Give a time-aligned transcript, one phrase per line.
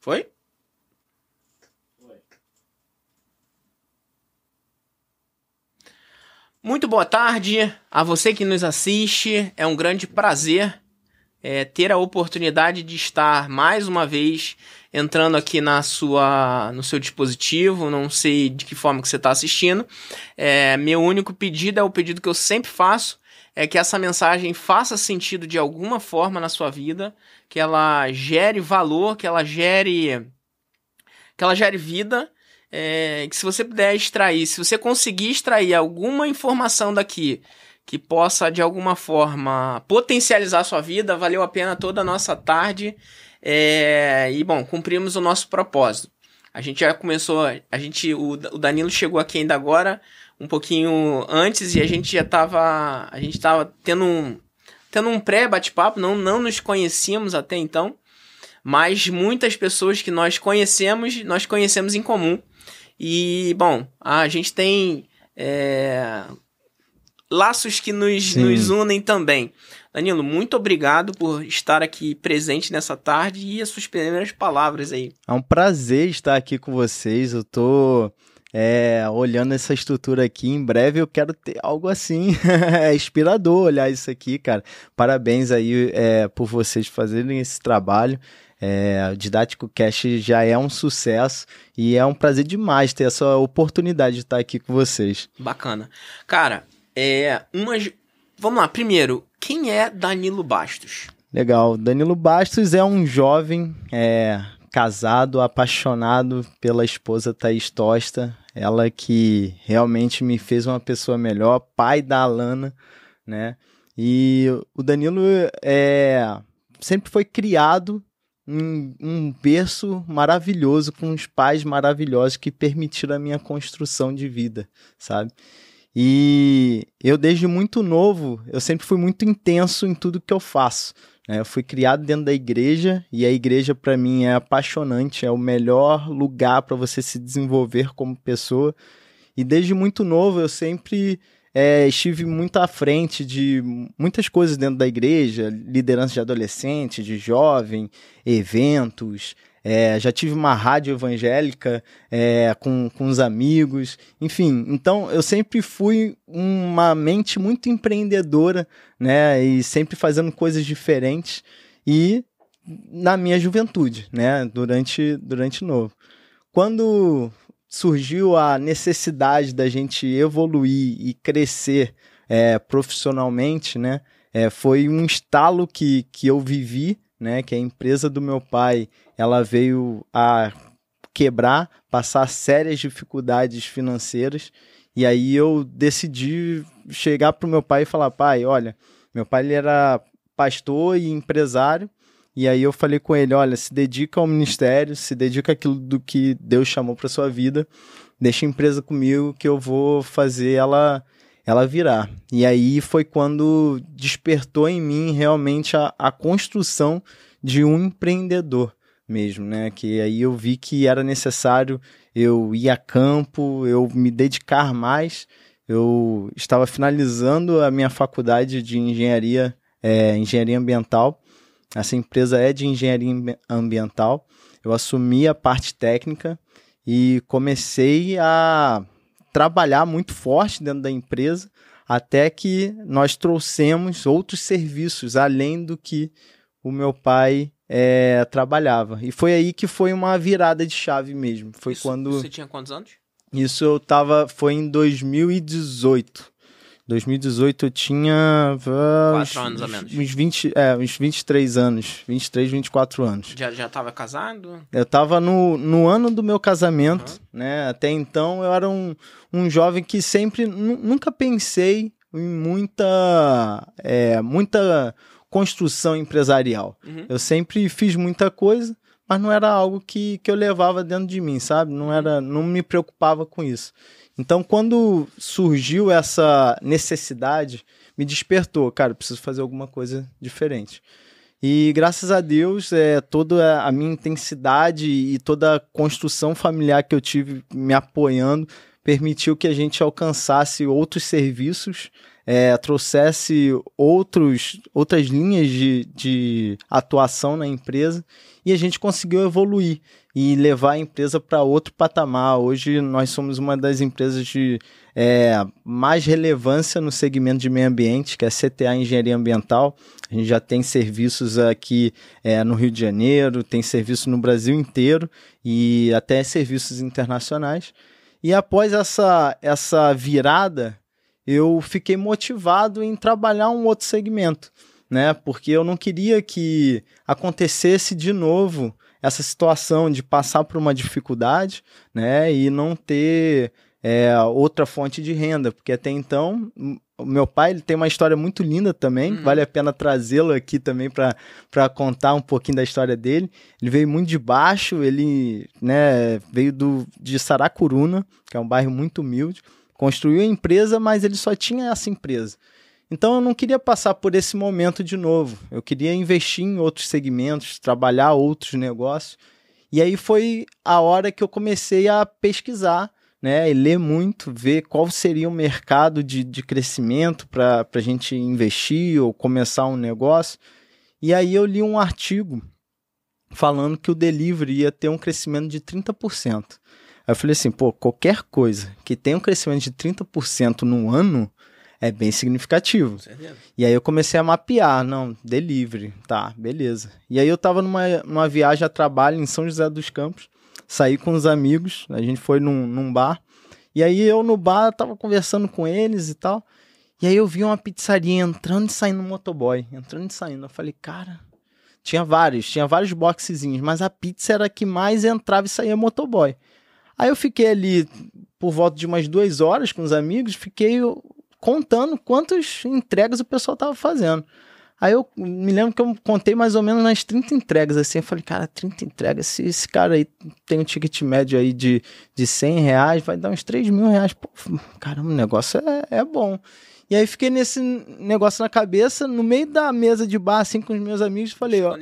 [0.00, 0.26] Foi?
[6.62, 9.52] Muito boa tarde a você que nos assiste.
[9.56, 10.80] É um grande prazer
[11.42, 14.56] é, ter a oportunidade de estar mais uma vez
[14.92, 17.90] entrando aqui na sua, no seu dispositivo.
[17.90, 19.86] Não sei de que forma que você está assistindo.
[20.36, 23.18] É, meu único pedido é o pedido que eu sempre faço,
[23.58, 27.14] é que essa mensagem faça sentido de alguma forma na sua vida,
[27.48, 30.30] que ela gere valor, que ela gere,
[31.36, 32.30] que ela gere vida
[32.70, 37.42] é, que se você puder extrair, se você conseguir extrair alguma informação daqui
[37.86, 42.36] que possa de alguma forma potencializar a sua vida, valeu a pena toda a nossa
[42.36, 42.94] tarde.
[43.40, 46.10] É, e bom, cumprimos o nosso propósito.
[46.52, 50.00] A gente já começou, a gente, o, o Danilo chegou aqui ainda agora,
[50.40, 54.38] um pouquinho antes, e a gente já estava, a gente estava tendo um,
[54.90, 57.96] tendo um pré-bate-papo, não, não nos conhecíamos até então,
[58.62, 62.38] mas muitas pessoas que nós conhecemos, nós conhecemos em comum.
[62.98, 66.24] E, bom, a gente tem é,
[67.30, 69.52] laços que nos, nos unem também.
[69.92, 75.12] Danilo, muito obrigado por estar aqui presente nessa tarde e as suas primeiras palavras aí.
[75.26, 77.32] É um prazer estar aqui com vocês.
[77.32, 78.12] Eu tô
[78.52, 80.48] é, olhando essa estrutura aqui.
[80.48, 82.36] Em breve eu quero ter algo assim.
[82.80, 84.62] é inspirador olhar isso aqui, cara.
[84.96, 88.18] Parabéns aí é, por vocês fazerem esse trabalho.
[88.60, 91.46] É, o Didático Cast já é um sucesso
[91.76, 95.28] e é um prazer demais ter essa oportunidade de estar aqui com vocês.
[95.38, 95.88] Bacana.
[96.26, 96.64] Cara,
[96.96, 97.74] é uma.
[98.36, 101.06] Vamos lá, primeiro, quem é Danilo Bastos?
[101.32, 101.76] Legal.
[101.76, 108.36] Danilo Bastos é um jovem é, casado, apaixonado pela esposa Thaís Tosta.
[108.58, 112.74] Ela que realmente me fez uma pessoa melhor, pai da Alana,
[113.26, 113.56] né?
[113.96, 115.20] E o Danilo
[115.62, 116.40] é,
[116.80, 118.02] sempre foi criado
[118.46, 124.68] um, um berço maravilhoso com uns pais maravilhosos que permitiram a minha construção de vida,
[124.98, 125.30] sabe?
[125.94, 130.94] E eu desde muito novo, eu sempre fui muito intenso em tudo que eu faço.
[131.28, 131.38] Né?
[131.38, 135.36] Eu fui criado dentro da igreja e a igreja para mim é apaixonante, é o
[135.36, 138.74] melhor lugar para você se desenvolver como pessoa.
[139.36, 141.20] E desde muito novo eu sempre
[141.54, 143.62] é, estive muito à frente de
[143.98, 147.90] muitas coisas dentro da igreja, liderança de adolescente, de jovem,
[148.24, 149.36] eventos.
[149.62, 154.64] É, já tive uma rádio evangélica é, com, com os amigos, enfim.
[154.68, 158.66] Então eu sempre fui uma mente muito empreendedora,
[158.98, 159.42] né?
[159.42, 161.42] E sempre fazendo coisas diferentes.
[161.86, 162.24] E
[162.90, 164.44] na minha juventude, né?
[164.44, 165.92] Durante, durante novo.
[166.52, 167.30] Quando
[167.68, 171.94] surgiu a necessidade da gente evoluir e crescer
[172.28, 174.00] é, profissionalmente, né?
[174.32, 177.42] É, foi um estalo que, que eu vivi, né?
[177.42, 180.52] Que a empresa do meu pai, ela veio a
[181.12, 184.52] quebrar, passar sérias dificuldades financeiras,
[184.94, 188.76] e aí eu decidi chegar para o meu pai e falar, pai, olha,
[189.12, 190.00] meu pai ele era
[190.36, 191.90] pastor e empresário,
[192.36, 195.98] e aí eu falei com ele, olha, se dedica ao ministério, se dedica àquilo do
[195.98, 197.66] que Deus chamou para sua vida,
[198.20, 201.04] deixa a empresa comigo que eu vou fazer ela
[201.44, 202.10] ela virar.
[202.30, 207.02] E aí foi quando despertou em mim realmente a, a construção
[207.42, 208.74] de um empreendedor
[209.08, 209.70] mesmo, né?
[209.70, 211.80] Que aí eu vi que era necessário
[212.14, 215.26] eu ir a campo, eu me dedicar mais.
[215.66, 221.20] Eu estava finalizando a minha faculdade de engenharia, é, engenharia ambiental
[221.74, 224.26] essa empresa é de engenharia ambiental.
[224.64, 226.38] Eu assumi a parte técnica
[226.86, 228.84] e comecei a
[229.32, 231.50] trabalhar muito forte dentro da empresa
[231.86, 236.10] até que nós trouxemos outros serviços além do que
[236.62, 238.98] o meu pai é, trabalhava.
[239.02, 241.52] E foi aí que foi uma virada de chave mesmo.
[241.58, 242.12] Foi Isso, quando.
[242.12, 242.92] Você tinha quantos anos?
[243.32, 244.26] Isso eu tava.
[244.26, 246.32] Foi em 2018.
[246.88, 248.56] 2018 eu tinha.
[248.56, 249.92] Uh, Quatro anos a menos.
[249.92, 252.02] Uns, 20, é, uns 23 anos.
[252.08, 253.34] 23, 24 anos.
[253.36, 254.66] Já, já tava casado?
[254.72, 257.40] Eu tava no, no ano do meu casamento, uhum.
[257.40, 257.68] né?
[257.68, 258.96] Até então eu era um,
[259.30, 260.46] um jovem que sempre.
[260.46, 263.68] Nunca pensei em muita.
[263.76, 264.94] É, muita
[265.30, 266.78] construção empresarial.
[266.84, 267.06] Uhum.
[267.08, 268.76] Eu sempre fiz muita coisa,
[269.08, 271.72] mas não era algo que, que eu levava dentro de mim, sabe?
[271.72, 273.72] Não, era, não me preocupava com isso.
[274.18, 277.64] Então, quando surgiu essa necessidade,
[277.96, 280.82] me despertou, cara, preciso fazer alguma coisa diferente.
[281.40, 286.94] E graças a Deus, é, toda a minha intensidade e toda a construção familiar que
[286.94, 288.48] eu tive me apoiando
[288.82, 291.90] permitiu que a gente alcançasse outros serviços
[292.30, 298.04] é, trouxesse outros, outras linhas de, de atuação na empresa
[298.44, 299.80] e a gente conseguiu evoluir
[300.14, 302.36] e levar a empresa para outro patamar.
[302.36, 304.58] Hoje nós somos uma das empresas de
[304.94, 309.74] é, mais relevância no segmento de meio ambiente, que é a CTA Engenharia Ambiental.
[310.10, 314.54] A gente já tem serviços aqui é, no Rio de Janeiro, tem serviço no Brasil
[314.54, 315.08] inteiro
[315.42, 317.72] e até serviços internacionais.
[318.22, 320.78] E após essa, essa virada,
[321.30, 324.50] eu fiquei motivado em trabalhar um outro segmento,
[324.88, 325.12] né?
[325.12, 331.62] Porque eu não queria que acontecesse de novo essa situação de passar por uma dificuldade,
[331.94, 332.32] né?
[332.32, 333.52] E não ter
[333.82, 336.50] é, outra fonte de renda, porque até então
[336.96, 339.22] o meu pai ele tem uma história muito linda também, uhum.
[339.22, 343.30] vale a pena trazê-lo aqui também para contar um pouquinho da história dele.
[343.60, 348.70] Ele veio muito de baixo, ele né, veio do, de Saracuruna, que é um bairro
[348.70, 349.42] muito humilde,
[349.78, 352.36] construiu a empresa, mas ele só tinha essa empresa.
[352.90, 355.38] Então eu não queria passar por esse momento de novo.
[355.50, 359.16] Eu queria investir em outros segmentos, trabalhar outros negócios.
[359.70, 362.90] E aí foi a hora que eu comecei a pesquisar
[363.22, 368.16] né, e ler muito, ver qual seria o mercado de, de crescimento para a gente
[368.16, 370.38] investir ou começar um negócio.
[371.00, 372.42] E aí eu li um artigo
[373.30, 376.58] falando que o delivery ia ter um crescimento de 30%.
[377.08, 381.32] Aí eu falei assim, pô, qualquer coisa que tenha um crescimento de 30% no ano
[381.80, 382.98] é bem significativo.
[383.56, 386.92] E aí eu comecei a mapear, não, delivery, tá, beleza.
[387.08, 390.28] E aí eu tava numa, numa viagem a trabalho em São José dos Campos,
[390.66, 393.22] saí com os amigos, a gente foi num, num bar,
[393.74, 396.44] e aí eu no bar tava conversando com eles e tal,
[397.00, 400.44] e aí eu vi uma pizzaria entrando e saindo no motoboy, entrando e saindo.
[400.44, 401.20] Eu falei, cara,
[401.82, 405.74] tinha vários, tinha vários boxezinhos, mas a pizza era a que mais entrava e saía
[405.74, 406.36] motoboy.
[406.98, 407.88] Aí eu fiquei ali
[408.38, 410.80] por volta de umas duas horas com os amigos, fiquei
[411.40, 414.24] contando quantas entregas o pessoal tava fazendo.
[414.80, 418.02] Aí eu me lembro que eu contei mais ou menos nas 30 entregas, assim, eu
[418.02, 420.06] falei, cara, 30 entregas, se esse cara aí
[420.46, 421.82] tem um ticket médio aí de,
[422.14, 424.28] de 100 reais, vai dar uns 3 mil reais, pô,
[424.78, 426.38] caramba, o negócio é, é bom.
[426.88, 427.60] E aí fiquei nesse
[427.98, 431.62] negócio na cabeça, no meio da mesa de bar, assim, com os meus amigos, falei,
[431.62, 431.76] ó...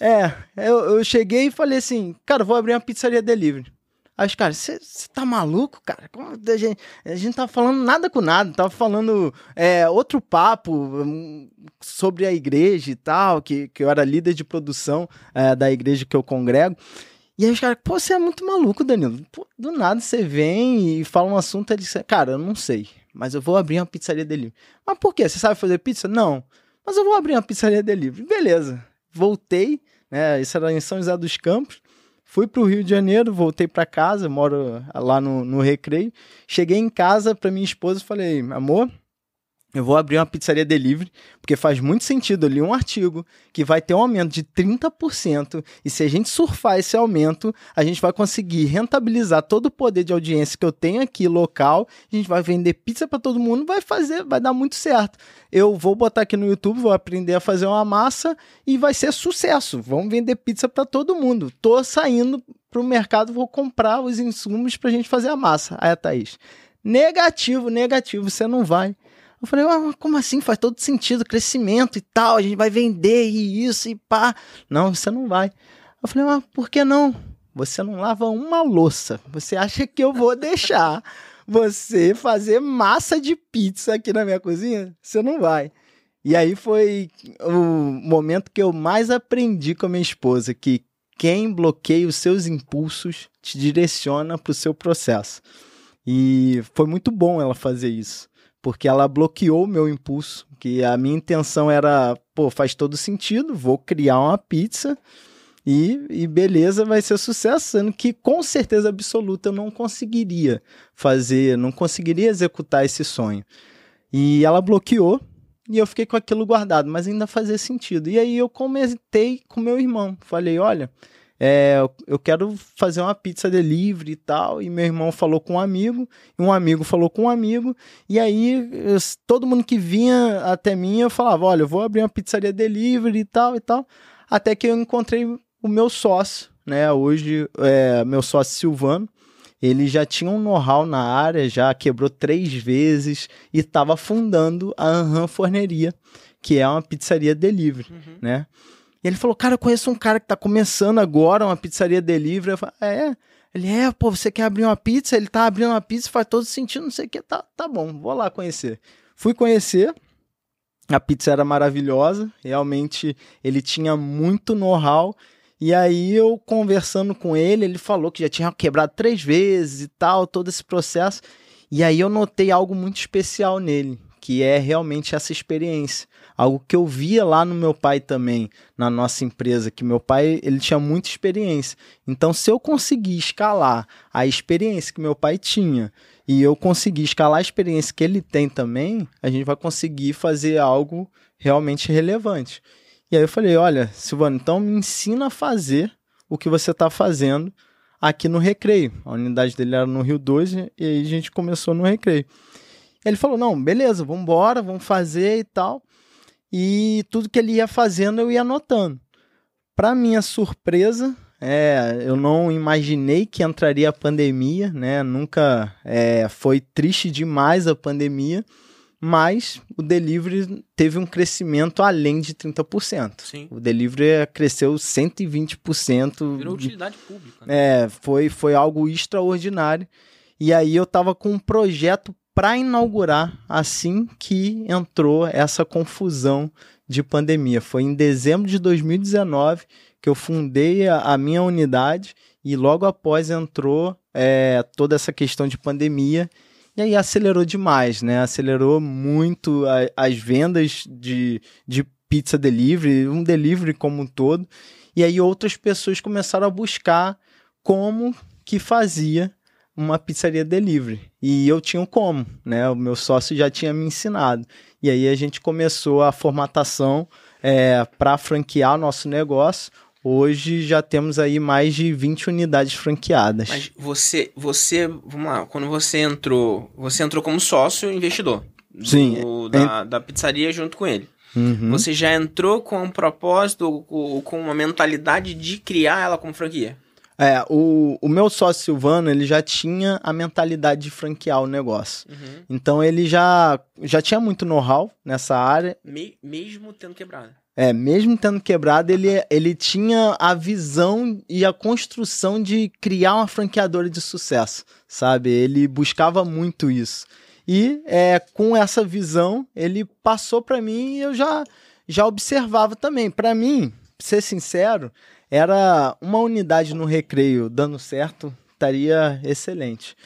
[0.00, 3.70] É, eu, eu cheguei e falei assim, cara, vou abrir uma pizzaria delivery.
[4.18, 4.80] Aí os caras, você
[5.14, 6.08] tá maluco, cara?
[6.10, 11.48] Como a, gente, a tá falando nada com nada, tava falando é, outro papo um,
[11.80, 16.04] sobre a igreja e tal, que, que eu era líder de produção é, da igreja
[16.04, 16.76] que eu congrego.
[17.38, 19.24] E aí os caras, pô, você é muito maluco, Danilo.
[19.30, 23.34] Pô, do nada você vem e fala um assunto, ele cara, eu não sei, mas
[23.34, 24.52] eu vou abrir uma pizzaria delivery.
[24.84, 25.28] Mas por quê?
[25.28, 26.08] Você sabe fazer pizza?
[26.08, 26.42] Não.
[26.84, 28.26] Mas eu vou abrir uma pizzaria delivery.
[28.26, 28.84] Beleza.
[29.12, 29.80] Voltei,
[30.10, 30.40] né?
[30.40, 31.80] Isso era em São José dos Campos.
[32.30, 36.12] Fui para o Rio de Janeiro, voltei para casa, moro lá no, no Recreio.
[36.46, 38.90] Cheguei em casa para minha esposa e falei: amor,
[39.74, 41.12] eu vou abrir uma pizzaria delivery,
[41.42, 42.46] porque faz muito sentido.
[42.46, 46.28] Eu li um artigo que vai ter um aumento de 30%, e se a gente
[46.28, 50.72] surfar esse aumento, a gente vai conseguir rentabilizar todo o poder de audiência que eu
[50.72, 51.86] tenho aqui local.
[52.10, 55.18] A gente vai vender pizza para todo mundo, vai fazer, vai dar muito certo.
[55.52, 59.12] Eu vou botar aqui no YouTube, vou aprender a fazer uma massa e vai ser
[59.12, 59.82] sucesso.
[59.82, 61.52] Vamos vender pizza para todo mundo.
[61.60, 65.76] Tô saindo para o mercado, vou comprar os insumos para a gente fazer a massa.
[65.78, 66.38] Aí a Thaís,
[66.82, 68.96] negativo, negativo, você não vai.
[69.40, 70.40] Eu falei, ah, como assim?
[70.40, 74.34] Faz todo sentido, crescimento e tal, a gente vai vender e isso e pá.
[74.68, 75.52] Não, você não vai.
[76.02, 77.14] Eu falei, mas por que não?
[77.54, 79.20] Você não lava uma louça.
[79.28, 81.02] Você acha que eu vou deixar
[81.46, 84.96] você fazer massa de pizza aqui na minha cozinha?
[85.00, 85.70] Você não vai.
[86.24, 87.08] E aí foi
[87.40, 90.84] o momento que eu mais aprendi com a minha esposa, que
[91.16, 95.40] quem bloqueia os seus impulsos te direciona para o seu processo.
[96.06, 98.28] E foi muito bom ela fazer isso
[98.60, 103.54] porque ela bloqueou o meu impulso, que a minha intenção era, pô, faz todo sentido,
[103.54, 104.98] vou criar uma pizza
[105.64, 110.62] e, e beleza, vai ser sucesso, sendo que com certeza absoluta eu não conseguiria
[110.94, 113.44] fazer, não conseguiria executar esse sonho.
[114.12, 115.20] E ela bloqueou
[115.68, 118.08] e eu fiquei com aquilo guardado, mas ainda fazia sentido.
[118.08, 120.90] E aí eu comentei com meu irmão, falei, olha,
[121.40, 124.60] é, eu quero fazer uma pizza delivery e tal.
[124.60, 127.76] E meu irmão falou com um amigo, e um amigo falou com um amigo.
[128.08, 132.02] E aí, eu, todo mundo que vinha até mim, eu falava: Olha, eu vou abrir
[132.02, 133.86] uma pizzaria delivery e tal e tal.
[134.28, 136.90] Até que eu encontrei o meu sócio, né?
[136.90, 139.08] Hoje, é, meu sócio Silvano.
[139.60, 144.86] Ele já tinha um know-how na área, já quebrou três vezes e estava fundando a
[144.86, 145.92] Anhan Forneria,
[146.40, 148.18] que é uma pizzaria delivery, uhum.
[148.22, 148.46] né?
[149.02, 152.50] E ele falou, cara, eu conheço um cara que tá começando agora uma pizzaria delivery.
[152.50, 153.16] Eu falei, é?
[153.54, 155.16] Ele Ele, é, pô, você quer abrir uma pizza?
[155.16, 157.22] Ele tá abrindo uma pizza, faz todo sentido, não sei o que.
[157.22, 158.80] Tá, tá bom, vou lá conhecer.
[159.16, 159.94] Fui conhecer,
[160.88, 165.14] a pizza era maravilhosa, realmente ele tinha muito know-how.
[165.60, 169.88] E aí eu conversando com ele, ele falou que já tinha quebrado três vezes e
[169.88, 171.20] tal, todo esse processo.
[171.70, 173.98] E aí eu notei algo muito especial nele,
[174.28, 176.06] que é realmente essa experiência.
[176.36, 180.38] Algo que eu via lá no meu pai também, na nossa empresa, que meu pai
[180.42, 181.78] ele tinha muita experiência.
[182.06, 185.90] Então, se eu conseguir escalar a experiência que meu pai tinha
[186.28, 190.58] e eu conseguir escalar a experiência que ele tem também, a gente vai conseguir fazer
[190.58, 192.62] algo realmente relevante.
[193.10, 195.90] E aí eu falei, olha, Silvano, então me ensina a fazer
[196.28, 197.50] o que você está fazendo
[197.98, 198.92] aqui no Recreio.
[199.06, 202.26] A unidade dele era no Rio 2 e aí a gente começou no Recreio.
[203.08, 205.82] Ele falou, não, beleza, vamos embora, vamos fazer e tal.
[206.52, 209.00] E tudo que ele ia fazendo eu ia anotando.
[209.74, 215.02] Para minha surpresa, é, eu não imaginei que entraria a pandemia, né?
[215.02, 218.44] Nunca é, foi triste demais a pandemia,
[219.00, 223.20] mas o delivery teve um crescimento além de 30%.
[223.22, 223.46] Sim.
[223.50, 226.38] O delivery cresceu 120%.
[226.38, 227.46] Virou utilidade pública.
[227.46, 227.84] Né?
[227.84, 229.86] É, foi, foi algo extraordinário.
[230.40, 236.48] E aí eu estava com um projeto para inaugurar assim que entrou essa confusão
[236.88, 237.60] de pandemia.
[237.60, 239.64] Foi em dezembro de 2019
[240.00, 242.14] que eu fundei a, minha unidade
[242.44, 246.30] e logo após entrou é, toda essa questão de pandemia
[246.76, 248.20] e aí acelerou demais, né?
[248.20, 254.48] Acelerou muito a, as vendas de, de pizza delivery, um delivery como um todo.
[254.94, 257.18] E aí outras pessoas começaram a buscar
[257.64, 258.14] como
[258.44, 259.34] que fazia
[259.78, 261.00] uma pizzaria delivery.
[261.22, 262.68] E eu tinha um como, né?
[262.68, 264.44] O meu sócio já tinha me ensinado.
[264.82, 267.06] E aí a gente começou a formatação
[267.40, 269.70] é, para franquear o nosso negócio.
[270.02, 273.48] Hoje já temos aí mais de 20 unidades franqueadas.
[273.48, 278.44] Mas você, você, vamos lá, quando você entrou, você entrou como sócio investidor.
[278.82, 279.20] Sim.
[279.20, 281.08] Do, da, da pizzaria junto com ele.
[281.36, 281.70] Uhum.
[281.70, 283.82] Você já entrou com um propósito,
[284.24, 286.76] com uma mentalidade de criar ela como franquia?
[287.20, 292.08] É, o, o meu sócio Silvano, ele já tinha a mentalidade de franquear o negócio.
[292.08, 292.44] Uhum.
[292.48, 295.76] Então ele já, já tinha muito know-how nessa área.
[295.84, 297.34] Me, mesmo tendo quebrado.
[297.56, 303.26] É, mesmo tendo quebrado, ele, ele tinha a visão e a construção de criar uma
[303.26, 305.28] franqueadora de sucesso, sabe?
[305.28, 307.04] Ele buscava muito isso.
[307.48, 311.42] E é, com essa visão, ele passou para mim e eu já,
[311.88, 313.10] já observava também.
[313.10, 314.92] Para mim, ser sincero,
[315.30, 319.96] era uma unidade no recreio dando certo, estaria excelente.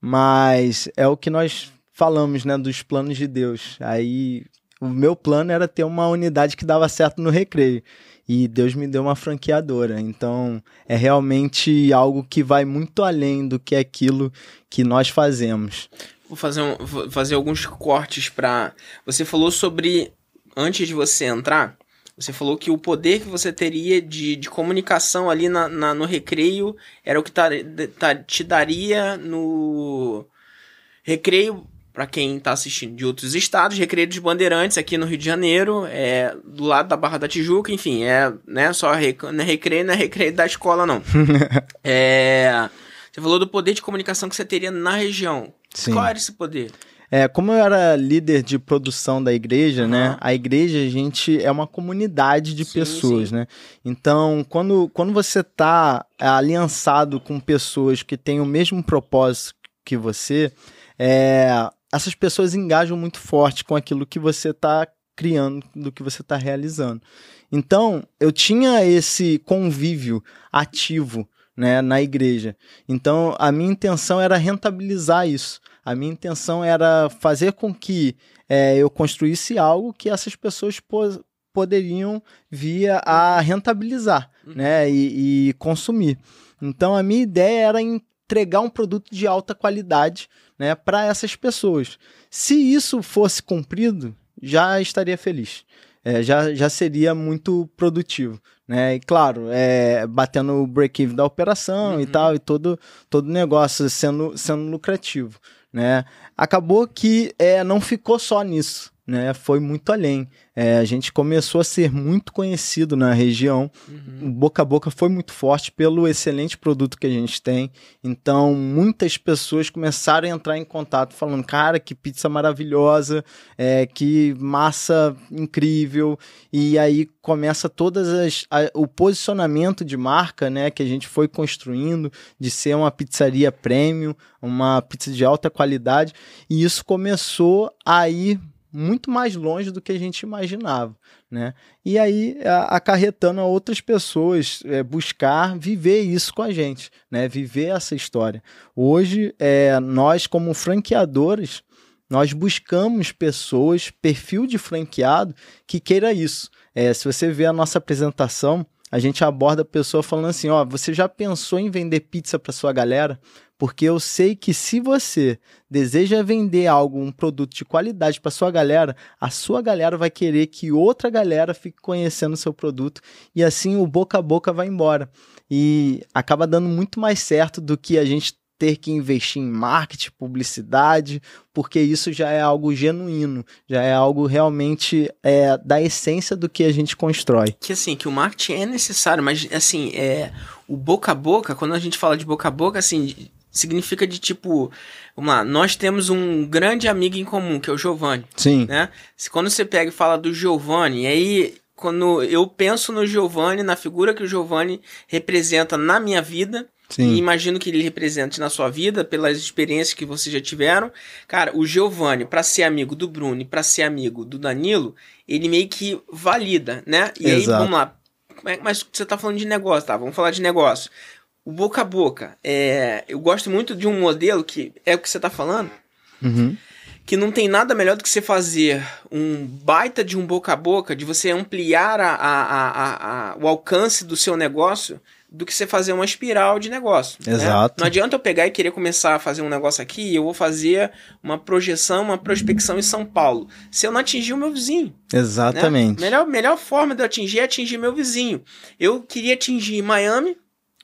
[0.00, 3.76] Mas é o que nós falamos, né, dos planos de Deus.
[3.80, 4.44] Aí
[4.80, 7.82] o meu plano era ter uma unidade que dava certo no recreio.
[8.28, 10.00] E Deus me deu uma franqueadora.
[10.00, 14.32] Então, é realmente algo que vai muito além do que aquilo
[14.68, 15.88] que nós fazemos.
[16.28, 18.72] Vou fazer, um, vou fazer alguns cortes para.
[19.06, 20.12] Você falou sobre.
[20.54, 21.78] Antes de você entrar,
[22.16, 26.04] você falou que o poder que você teria de, de comunicação ali na, na no
[26.04, 27.48] recreio era o que tá,
[27.98, 30.26] tá, te daria no
[31.02, 35.24] recreio para quem está assistindo de outros estados, Recreio dos Bandeirantes aqui no Rio de
[35.24, 39.22] Janeiro, é do lado da Barra da Tijuca, enfim, é né, só rec...
[39.24, 41.02] não é recreio, não é recreio da escola não.
[41.84, 42.70] é,
[43.12, 45.52] você falou do poder de comunicação que você teria na região.
[45.74, 45.92] Sim.
[45.92, 46.70] Qual era esse poder?
[47.14, 49.90] É, como eu era líder de produção da igreja, uhum.
[49.90, 50.16] né?
[50.18, 53.34] A igreja, a gente é uma comunidade de sim, pessoas, sim.
[53.34, 53.46] né?
[53.84, 59.54] Então, quando, quando você está aliançado com pessoas que têm o mesmo propósito
[59.84, 60.50] que você,
[60.98, 66.22] é, essas pessoas engajam muito forte com aquilo que você está criando, do que você
[66.22, 67.02] está realizando.
[67.52, 71.28] Então, eu tinha esse convívio ativo
[71.62, 72.56] né, na igreja.
[72.88, 75.60] Então, a minha intenção era rentabilizar isso.
[75.84, 78.16] A minha intenção era fazer com que
[78.48, 84.54] é, eu construísse algo que essas pessoas po poderiam vir a rentabilizar uhum.
[84.54, 86.18] né, e, e consumir.
[86.60, 90.28] Então, a minha ideia era entregar um produto de alta qualidade
[90.58, 91.96] né, para essas pessoas.
[92.28, 95.64] Se isso fosse cumprido, já estaria feliz.
[96.04, 98.40] É, já, já seria muito produtivo.
[98.72, 98.94] Né?
[98.94, 102.00] E claro, é, batendo o break-even da operação uhum.
[102.00, 105.38] e tal, e todo todo negócio sendo, sendo lucrativo.
[105.70, 106.06] Né?
[106.34, 108.90] Acabou que é, não ficou só nisso.
[109.12, 110.26] Né, foi muito além.
[110.56, 113.70] É, a gente começou a ser muito conhecido na região.
[113.86, 114.32] Uhum.
[114.32, 117.70] Boca a boca foi muito forte pelo excelente produto que a gente tem.
[118.02, 123.22] Então, muitas pessoas começaram a entrar em contato falando: cara, que pizza maravilhosa,
[123.58, 126.18] é, que massa incrível.
[126.50, 131.28] E aí começa todas as a, o posicionamento de marca, né, que a gente foi
[131.28, 136.14] construindo de ser uma pizzaria premium, uma pizza de alta qualidade,
[136.48, 138.40] e isso começou a ir
[138.72, 140.96] muito mais longe do que a gente imaginava,
[141.30, 141.54] né?
[141.84, 142.38] E aí
[142.68, 147.28] acarretando a outras pessoas é, buscar viver isso com a gente, né?
[147.28, 148.42] Viver essa história.
[148.74, 151.62] Hoje, é, nós como franqueadores,
[152.08, 155.34] nós buscamos pessoas, perfil de franqueado
[155.66, 156.50] que queira isso.
[156.74, 160.66] É, se você ver a nossa apresentação, a gente aborda a pessoa falando assim: ó,
[160.66, 163.18] você já pensou em vender pizza para sua galera?
[163.56, 165.38] Porque eu sei que se você
[165.70, 170.48] deseja vender algo, um produto de qualidade para sua galera, a sua galera vai querer
[170.48, 173.00] que outra galera fique conhecendo o seu produto
[173.34, 175.08] e assim o boca a boca vai embora.
[175.50, 180.12] E acaba dando muito mais certo do que a gente ter que investir em marketing,
[180.16, 181.20] publicidade,
[181.52, 186.62] porque isso já é algo genuíno, já é algo realmente é, da essência do que
[186.62, 187.56] a gente constrói.
[187.58, 190.30] Que assim, que o marketing é necessário, mas assim, é,
[190.68, 194.20] o boca a boca, quando a gente fala de boca a boca, assim, significa de
[194.20, 194.70] tipo,
[195.16, 198.24] vamos lá, nós temos um grande amigo em comum, que é o Giovanni.
[198.36, 198.66] Sim.
[198.66, 198.90] Né?
[199.16, 203.74] Se quando você pega e fala do Giovanni, aí quando eu penso no Giovanni, na
[203.74, 207.14] figura que o Giovanni representa na minha vida, Sim.
[207.14, 210.92] E imagino que ele represente na sua vida, pelas experiências que vocês já tiveram.
[211.26, 214.94] Cara, o Giovanni, para ser amigo do Bruno e para ser amigo do Danilo,
[215.26, 217.10] ele meio que valida, né?
[217.18, 217.52] E Exato.
[217.52, 217.96] aí, vamos lá.
[218.44, 219.96] É, mas você tá falando de negócio, tá?
[219.96, 220.90] Vamos falar de negócio.
[221.42, 222.36] O boca a boca.
[222.44, 225.70] É, eu gosto muito de um modelo que é o que você tá falando.
[226.20, 226.54] Uhum.
[227.06, 230.56] Que não tem nada melhor do que você fazer um baita de um boca a
[230.56, 235.00] boca, de você ampliar a, a, a, a o alcance do seu negócio
[235.32, 237.18] do que você fazer uma espiral de negócio.
[237.26, 237.32] Né?
[237.32, 237.74] Exato.
[237.76, 237.80] Né?
[237.80, 240.34] Não adianta eu pegar e querer começar a fazer um negócio aqui e eu vou
[240.34, 243.48] fazer uma projeção, uma prospecção em São Paulo.
[243.70, 244.94] Se eu não atingir o meu vizinho.
[245.10, 246.00] Exatamente.
[246.00, 246.06] Né?
[246.10, 248.42] Melhor, melhor forma de eu atingir é atingir meu vizinho.
[248.78, 250.36] Eu queria atingir Miami,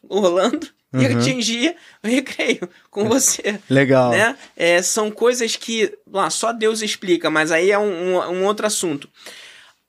[0.09, 1.03] Orlando, uhum.
[1.03, 3.61] e atingir o recreio com você.
[3.69, 4.13] Legal.
[4.13, 4.35] Né?
[4.57, 8.67] É, são coisas que lá, só Deus explica, mas aí é um, um, um outro
[8.67, 9.11] assunto.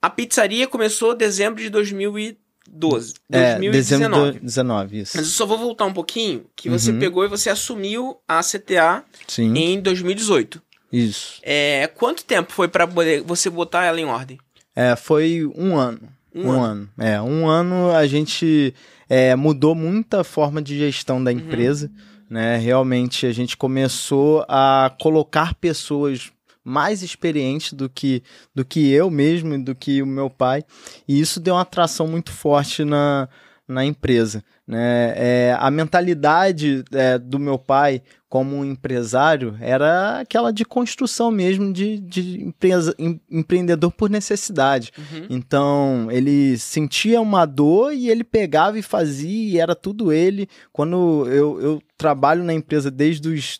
[0.02, 2.48] A pizzaria começou em dezembro de 2013.
[2.71, 3.13] 12.
[3.32, 3.71] É, 2019.
[3.71, 5.17] Dezembro 19, isso.
[5.17, 6.99] Mas eu só vou voltar um pouquinho, que você uhum.
[6.99, 9.53] pegou e você assumiu a CTA Sim.
[9.55, 10.62] em 2018.
[10.91, 11.39] Isso.
[11.43, 12.88] É, quanto tempo foi para
[13.25, 14.39] você botar ela em ordem?
[14.75, 16.01] É, foi um ano.
[16.34, 16.63] Um, um ano.
[16.63, 16.89] ano.
[16.97, 18.73] É, um ano a gente
[19.08, 21.38] é, mudou muita forma de gestão da uhum.
[21.38, 22.25] empresa, uhum.
[22.29, 22.58] né?
[22.58, 26.32] Realmente a gente começou a colocar pessoas
[26.69, 30.63] mais experiente do que, do que eu mesmo e do que o meu pai.
[31.08, 33.27] E isso deu uma atração muito forte na,
[33.67, 34.43] na empresa.
[34.67, 35.13] Né?
[35.15, 41.99] É, a mentalidade é, do meu pai como empresário era aquela de construção mesmo, de,
[41.99, 44.91] de empresa, em, empreendedor por necessidade.
[44.95, 45.25] Uhum.
[45.29, 50.47] Então, ele sentia uma dor e ele pegava e fazia, e era tudo ele.
[50.71, 53.60] Quando eu, eu trabalho na empresa desde os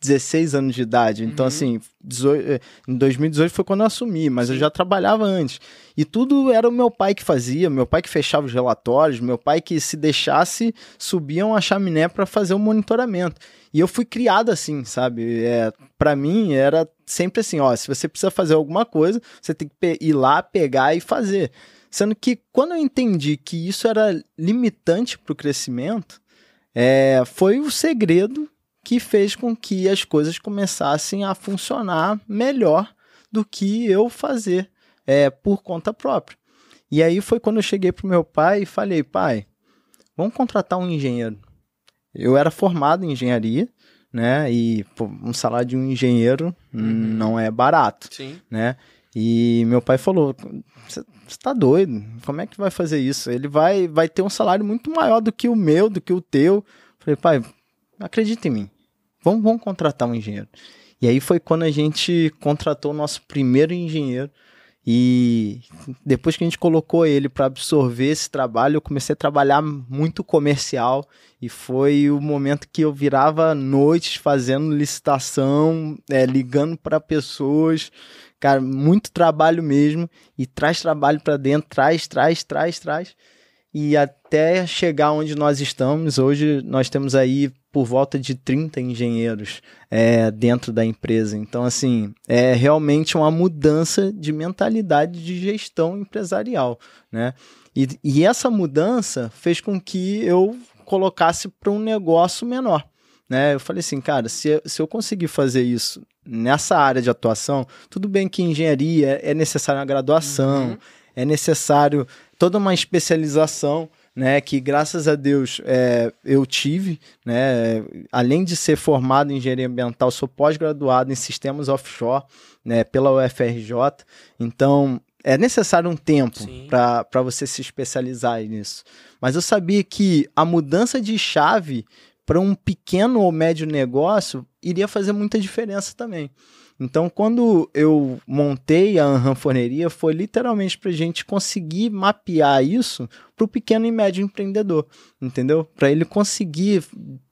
[0.00, 1.24] 16 anos de idade.
[1.24, 1.48] Então, uhum.
[1.48, 4.54] assim, 18, eh, em 2018 foi quando eu assumi, mas Sim.
[4.54, 5.60] eu já trabalhava antes.
[5.96, 9.36] E tudo era o meu pai que fazia, meu pai que fechava os relatórios, meu
[9.36, 13.40] pai que se deixasse subiam a chaminé para fazer o monitoramento.
[13.72, 15.44] E eu fui criado assim, sabe?
[15.44, 19.68] É, para mim era sempre assim, ó, se você precisa fazer alguma coisa, você tem
[19.68, 21.52] que ir lá, pegar e fazer.
[21.90, 26.20] Sendo que quando eu entendi que isso era limitante para o crescimento,
[26.74, 28.48] é, foi o segredo
[28.84, 32.92] que fez com que as coisas começassem a funcionar melhor
[33.30, 34.70] do que eu fazer
[35.06, 36.36] é, por conta própria.
[36.90, 39.46] E aí foi quando eu cheguei pro meu pai e falei, pai,
[40.16, 41.38] vamos contratar um engenheiro.
[42.12, 43.68] Eu era formado em engenharia,
[44.12, 44.50] né?
[44.50, 46.80] E pô, um salário de um engenheiro uhum.
[46.82, 48.40] não é barato, Sim.
[48.50, 48.76] né?
[49.14, 50.34] E meu pai falou,
[50.88, 51.04] você
[51.40, 52.04] tá doido?
[52.24, 53.30] Como é que vai fazer isso?
[53.30, 56.20] Ele vai, vai ter um salário muito maior do que o meu, do que o
[56.20, 56.64] teu.
[56.98, 57.44] Falei, pai,
[58.00, 58.70] acredita em mim.
[59.22, 60.48] Vamos, vamos contratar um engenheiro.
[61.00, 64.30] E aí foi quando a gente contratou o nosso primeiro engenheiro.
[64.86, 65.60] E
[66.04, 70.24] depois que a gente colocou ele para absorver esse trabalho, eu comecei a trabalhar muito
[70.24, 71.06] comercial.
[71.40, 77.92] E foi o momento que eu virava noites fazendo licitação, é, ligando para pessoas.
[78.38, 80.08] Cara, muito trabalho mesmo.
[80.36, 83.14] E traz trabalho para dentro, traz, traz, traz, traz.
[83.72, 89.62] E até chegar onde nós estamos, hoje nós temos aí por volta de 30 engenheiros
[89.90, 91.36] é, dentro da empresa.
[91.36, 96.78] Então, assim, é realmente uma mudança de mentalidade de gestão empresarial,
[97.10, 97.34] né?
[97.74, 102.84] E, e essa mudança fez com que eu colocasse para um negócio menor.
[103.28, 103.54] Né?
[103.54, 108.08] Eu falei assim, cara, se, se eu conseguir fazer isso nessa área de atuação, tudo
[108.08, 110.78] bem que engenharia é necessário uma graduação, uhum.
[111.14, 112.06] é necessário
[112.36, 113.88] toda uma especialização,
[114.20, 119.66] né, que graças a Deus é, eu tive, né, além de ser formado em engenharia
[119.66, 122.24] ambiental, sou pós-graduado em sistemas offshore,
[122.62, 123.72] né, pela UFRJ,
[124.38, 128.84] então é necessário um tempo para você se especializar nisso.
[129.22, 131.86] Mas eu sabia que a mudança de chave
[132.26, 136.30] para um pequeno ou médio negócio iria fazer muita diferença também.
[136.80, 143.06] Então, quando eu montei a Anhan Forneria, foi literalmente para a gente conseguir mapear isso
[143.36, 144.86] para o pequeno e médio empreendedor,
[145.20, 145.62] entendeu?
[145.76, 146.82] Para ele conseguir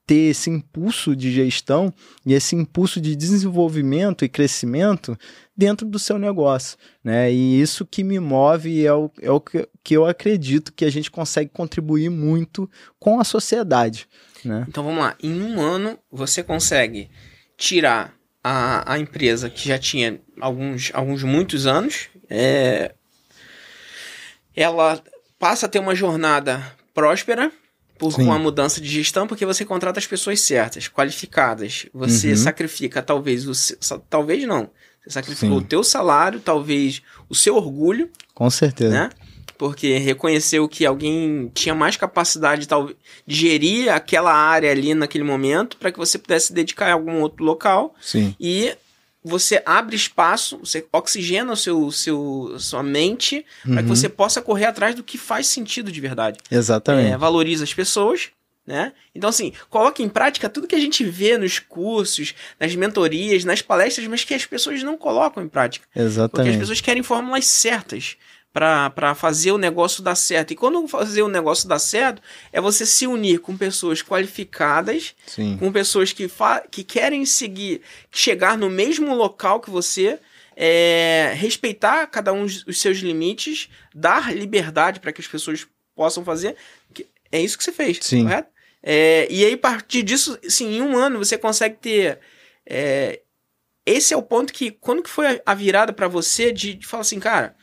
[0.07, 1.93] ter esse impulso de gestão
[2.25, 5.19] e esse impulso de desenvolvimento e crescimento
[5.57, 7.33] dentro do seu negócio, né?
[7.33, 10.91] E isso que me move é o, é o que, que eu acredito que a
[10.91, 14.07] gente consegue contribuir muito com a sociedade,
[14.45, 14.65] né?
[14.69, 17.11] Então vamos lá, em um ano você consegue
[17.57, 22.95] tirar a, a empresa que já tinha alguns, alguns muitos anos, é,
[24.55, 25.03] ela
[25.39, 26.63] passa a ter uma jornada
[26.95, 27.53] próspera,
[27.99, 28.23] por Sim.
[28.23, 31.87] uma mudança de gestão, porque você contrata as pessoas certas, qualificadas.
[31.93, 32.37] Você uhum.
[32.37, 34.71] sacrifica talvez o talvez não.
[35.03, 35.65] Você sacrificou Sim.
[35.65, 38.09] o teu salário, talvez o seu orgulho.
[38.35, 38.91] Com certeza.
[38.91, 39.11] Né?
[39.59, 42.91] Porque reconheceu que alguém tinha mais capacidade tal,
[43.27, 47.21] de gerir aquela área ali naquele momento para que você pudesse se dedicar a algum
[47.21, 47.95] outro local.
[48.01, 48.35] Sim.
[48.39, 48.73] E
[49.25, 53.75] você abre espaço, você oxigena o seu, seu sua mente uhum.
[53.75, 56.39] para que você possa correr atrás do que faz sentido de verdade.
[56.51, 57.13] Exatamente.
[57.13, 58.31] É, valoriza as pessoas,
[58.67, 58.93] né?
[59.15, 63.61] Então, assim, coloca em prática tudo que a gente vê nos cursos, nas mentorias, nas
[63.61, 65.87] palestras, mas que as pessoas não colocam em prática.
[65.97, 66.31] Exatamente.
[66.31, 68.17] Porque as pessoas querem fórmulas certas
[68.59, 70.51] para fazer o negócio dar certo.
[70.53, 72.21] E quando fazer o negócio dar certo,
[72.53, 75.57] é você se unir com pessoas qualificadas, Sim.
[75.59, 76.29] com pessoas que,
[76.71, 80.19] que querem seguir, chegar no mesmo local que você,
[80.57, 86.57] é, respeitar cada um dos seus limites, dar liberdade para que as pessoas possam fazer.
[87.31, 88.25] É isso que você fez, Sim.
[88.25, 88.49] correto?
[88.83, 92.19] É, e aí, a partir disso, assim, em um ano, você consegue ter.
[92.67, 93.21] É,
[93.85, 94.71] esse é o ponto que.
[94.71, 97.55] Quando que foi a virada para você de, de falar assim, cara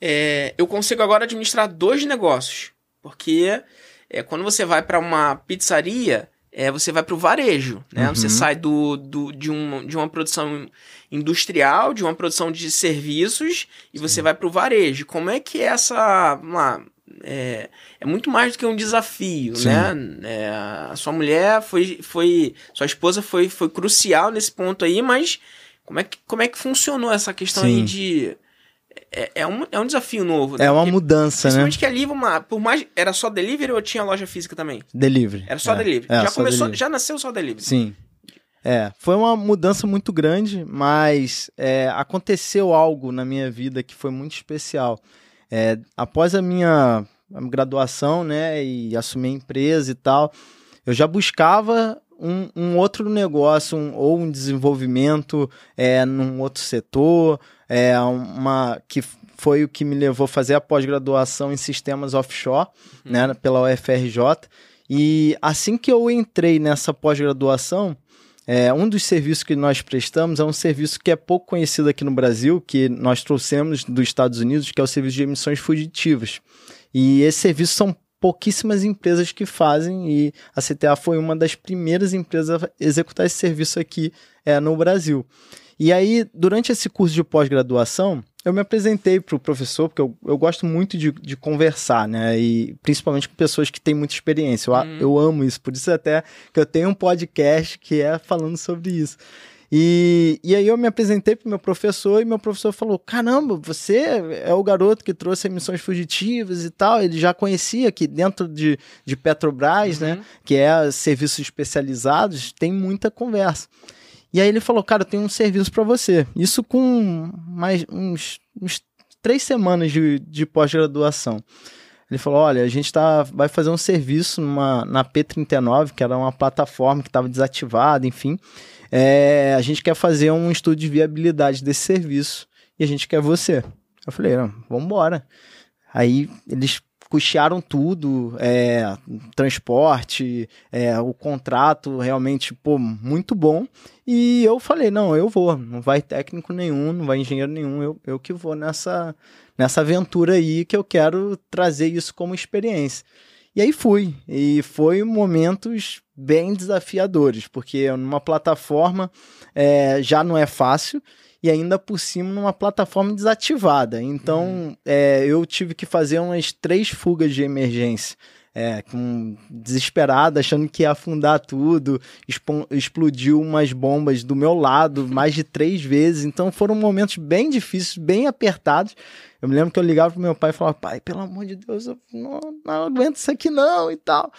[0.00, 2.72] é, eu consigo agora administrar dois negócios.
[3.02, 3.62] Porque
[4.08, 8.08] é, quando você vai para uma pizzaria, é, você vai para o varejo, né?
[8.08, 8.14] Uhum.
[8.14, 10.68] Você sai do, do, de, um, de uma produção
[11.10, 14.02] industrial, de uma produção de serviços, e Sim.
[14.02, 15.06] você vai para o varejo.
[15.06, 16.38] Como é que é essa...
[16.42, 16.84] Uma,
[17.22, 17.68] é,
[18.00, 19.68] é muito mais do que um desafio, Sim.
[19.68, 19.94] né?
[20.24, 20.48] É,
[20.90, 22.54] a sua mulher foi, foi...
[22.74, 25.38] Sua esposa foi, foi crucial nesse ponto aí, mas
[25.84, 27.76] como é que, como é que funcionou essa questão Sim.
[27.76, 28.36] aí de
[29.12, 30.56] é, é, um, é um desafio novo.
[30.56, 30.64] Né?
[30.64, 31.52] É uma Porque, mudança, né?
[31.64, 32.86] Principalmente que ali, uma, por mais.
[32.94, 34.82] Era só delivery ou tinha loja física também?
[34.94, 35.44] Delivery.
[35.48, 36.06] Era só é, delivery.
[36.08, 36.78] É, já só começou, delivery.
[36.78, 37.64] já nasceu só delivery.
[37.64, 37.94] Sim.
[38.62, 44.10] É, foi uma mudança muito grande, mas é, aconteceu algo na minha vida que foi
[44.10, 45.00] muito especial.
[45.50, 47.04] É, após a minha
[47.48, 50.32] graduação, né, e assumir a empresa e tal,
[50.84, 57.40] eu já buscava um, um outro negócio, um, ou um desenvolvimento é, num outro setor,
[57.68, 59.02] é, uma que
[59.36, 62.68] foi o que me levou a fazer a pós-graduação em sistemas offshore,
[63.04, 63.12] uhum.
[63.12, 64.48] né, pela UFRJ.
[64.88, 67.96] E assim que eu entrei nessa pós-graduação,
[68.46, 72.04] é, um dos serviços que nós prestamos é um serviço que é pouco conhecido aqui
[72.04, 76.40] no Brasil, que nós trouxemos dos Estados Unidos, que é o serviço de emissões fugitivas.
[76.92, 82.12] E esse serviço são pouquíssimas empresas que fazem e a CTA foi uma das primeiras
[82.12, 84.12] empresas a executar esse serviço aqui
[84.44, 85.26] é, no Brasil.
[85.78, 90.14] E aí, durante esse curso de pós-graduação, eu me apresentei para o professor, porque eu,
[90.26, 92.38] eu gosto muito de, de conversar, né?
[92.38, 94.70] E principalmente com pessoas que têm muita experiência.
[94.70, 94.98] Eu, uhum.
[94.98, 98.90] eu amo isso, por isso até que eu tenho um podcast que é falando sobre
[98.90, 99.16] isso.
[99.72, 103.56] E, e aí eu me apresentei para o meu professor e meu professor falou: Caramba,
[103.56, 103.98] você
[104.44, 107.00] é o garoto que trouxe emissões fugitivas e tal.
[107.00, 110.16] Ele já conhecia que dentro de, de Petrobras, né, uhum.
[110.18, 110.24] né?
[110.44, 113.68] Que é serviços especializados, tem muita conversa.
[114.32, 116.26] E aí ele falou: Cara, eu tenho um serviço para você.
[116.34, 118.82] Isso com mais uns, uns
[119.22, 121.40] três semanas de, de pós-graduação.
[122.10, 126.16] Ele falou: olha, a gente tá, vai fazer um serviço numa, na P39, que era
[126.16, 128.36] uma plataforma que estava desativada, enfim.
[128.90, 132.48] É, a gente quer fazer um estudo de viabilidade desse serviço
[132.78, 133.62] e a gente quer você.
[134.06, 134.36] Eu falei,
[134.68, 135.26] vamos embora.
[135.92, 138.96] Aí eles custearam tudo, é,
[139.34, 143.66] transporte, é, o contrato realmente, pô, muito bom.
[144.06, 148.00] E eu falei, não, eu vou, não vai técnico nenhum, não vai engenheiro nenhum, eu,
[148.06, 149.14] eu que vou nessa,
[149.58, 153.04] nessa aventura aí que eu quero trazer isso como experiência.
[153.56, 159.10] E aí fui, e foi momentos bem desafiadores, porque numa plataforma
[159.54, 161.02] é, já não é fácil,
[161.42, 164.02] e ainda por cima numa plataforma desativada.
[164.02, 164.76] Então uhum.
[164.84, 168.16] é, eu tive que fazer umas três fugas de emergência.
[168.52, 172.00] É, com, desesperado, achando que ia afundar tudo,
[172.68, 176.24] explodiu umas bombas do meu lado mais de três vezes.
[176.24, 178.96] Então foram momentos bem difíceis, bem apertados.
[179.40, 181.54] Eu me lembro que eu ligava pro meu pai e falava: pai, pelo amor de
[181.54, 184.32] Deus, eu não, não aguento isso aqui não e tal.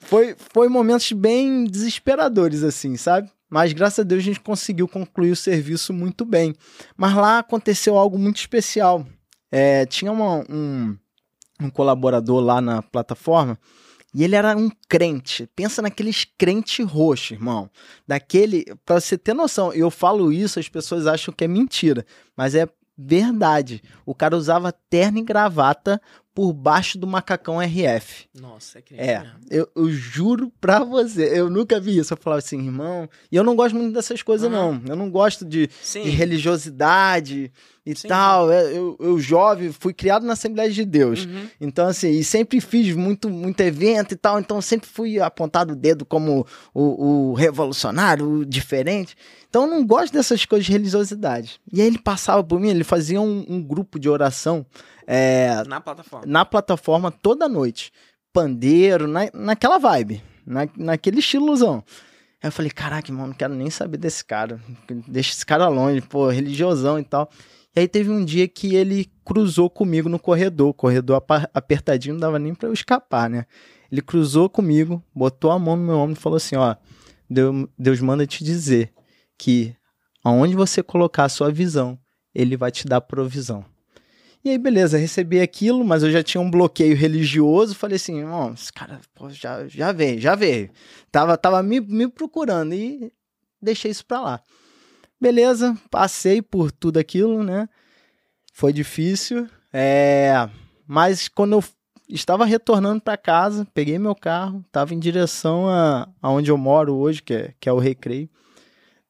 [0.00, 3.30] Foi, foi momentos bem desesperadores, assim, sabe?
[3.48, 6.54] Mas graças a Deus a gente conseguiu concluir o serviço muito bem.
[6.96, 9.06] Mas lá aconteceu algo muito especial.
[9.50, 10.96] É, tinha uma, um,
[11.60, 13.58] um colaborador lá na plataforma
[14.14, 15.48] e ele era um crente.
[15.54, 17.70] Pensa naqueles crente roxo, irmão.
[18.06, 22.04] Daquele, para você ter noção, eu falo isso, as pessoas acham que é mentira,
[22.36, 23.82] mas é verdade.
[24.06, 26.00] O cara usava terno e gravata
[26.36, 28.26] por baixo do macacão RF.
[28.38, 32.12] Nossa, é crente É, eu, eu, juro pra você, eu nunca vi isso.
[32.12, 34.78] Eu falava assim, irmão, e eu não gosto muito dessas coisas, não.
[34.86, 37.50] Eu não gosto de, de religiosidade
[37.86, 38.08] e Sim.
[38.08, 38.52] tal.
[38.52, 41.24] É, eu, eu, jovem, fui criado na Assembleia de Deus.
[41.24, 41.48] Uhum.
[41.58, 44.38] Então, assim, e sempre fiz muito, muito evento e tal.
[44.38, 49.16] Então, sempre fui apontado o dedo como o, o revolucionário, o diferente.
[49.48, 51.58] Então, eu não gosto dessas coisas de religiosidade.
[51.72, 54.66] E aí ele passava por mim, ele fazia um, um grupo de oração
[55.06, 56.26] é, na plataforma.
[56.26, 57.92] Na plataforma toda noite.
[58.32, 60.22] Pandeiro, na, naquela vibe.
[60.44, 61.84] Na, naquele estilozão.
[62.42, 64.60] Aí eu falei, caraca, irmão, não quero nem saber desse cara.
[65.08, 67.30] Deixa esse cara longe, pô, religiosão e tal.
[67.74, 70.74] E aí teve um dia que ele cruzou comigo no corredor.
[70.74, 71.22] Corredor
[71.54, 73.46] apertadinho, não dava nem pra eu escapar, né?
[73.90, 76.74] Ele cruzou comigo, botou a mão no meu ombro e falou assim: ó,
[77.28, 78.92] Deus, Deus manda te dizer
[79.38, 79.74] que
[80.24, 81.98] aonde você colocar a sua visão,
[82.34, 83.64] ele vai te dar provisão.
[84.46, 87.74] E aí, beleza, recebi aquilo, mas eu já tinha um bloqueio religioso.
[87.74, 90.70] Falei assim, ó, esse cara pô, já, já veio, já veio.
[91.10, 93.12] Tava, tava me, me procurando e
[93.60, 94.40] deixei isso pra lá.
[95.20, 97.68] Beleza, passei por tudo aquilo, né?
[98.52, 99.48] Foi difícil.
[99.72, 100.48] É...
[100.86, 101.64] Mas quando eu
[102.08, 107.20] estava retornando para casa, peguei meu carro, estava em direção a, aonde eu moro hoje,
[107.20, 108.30] que é, que é o Recreio.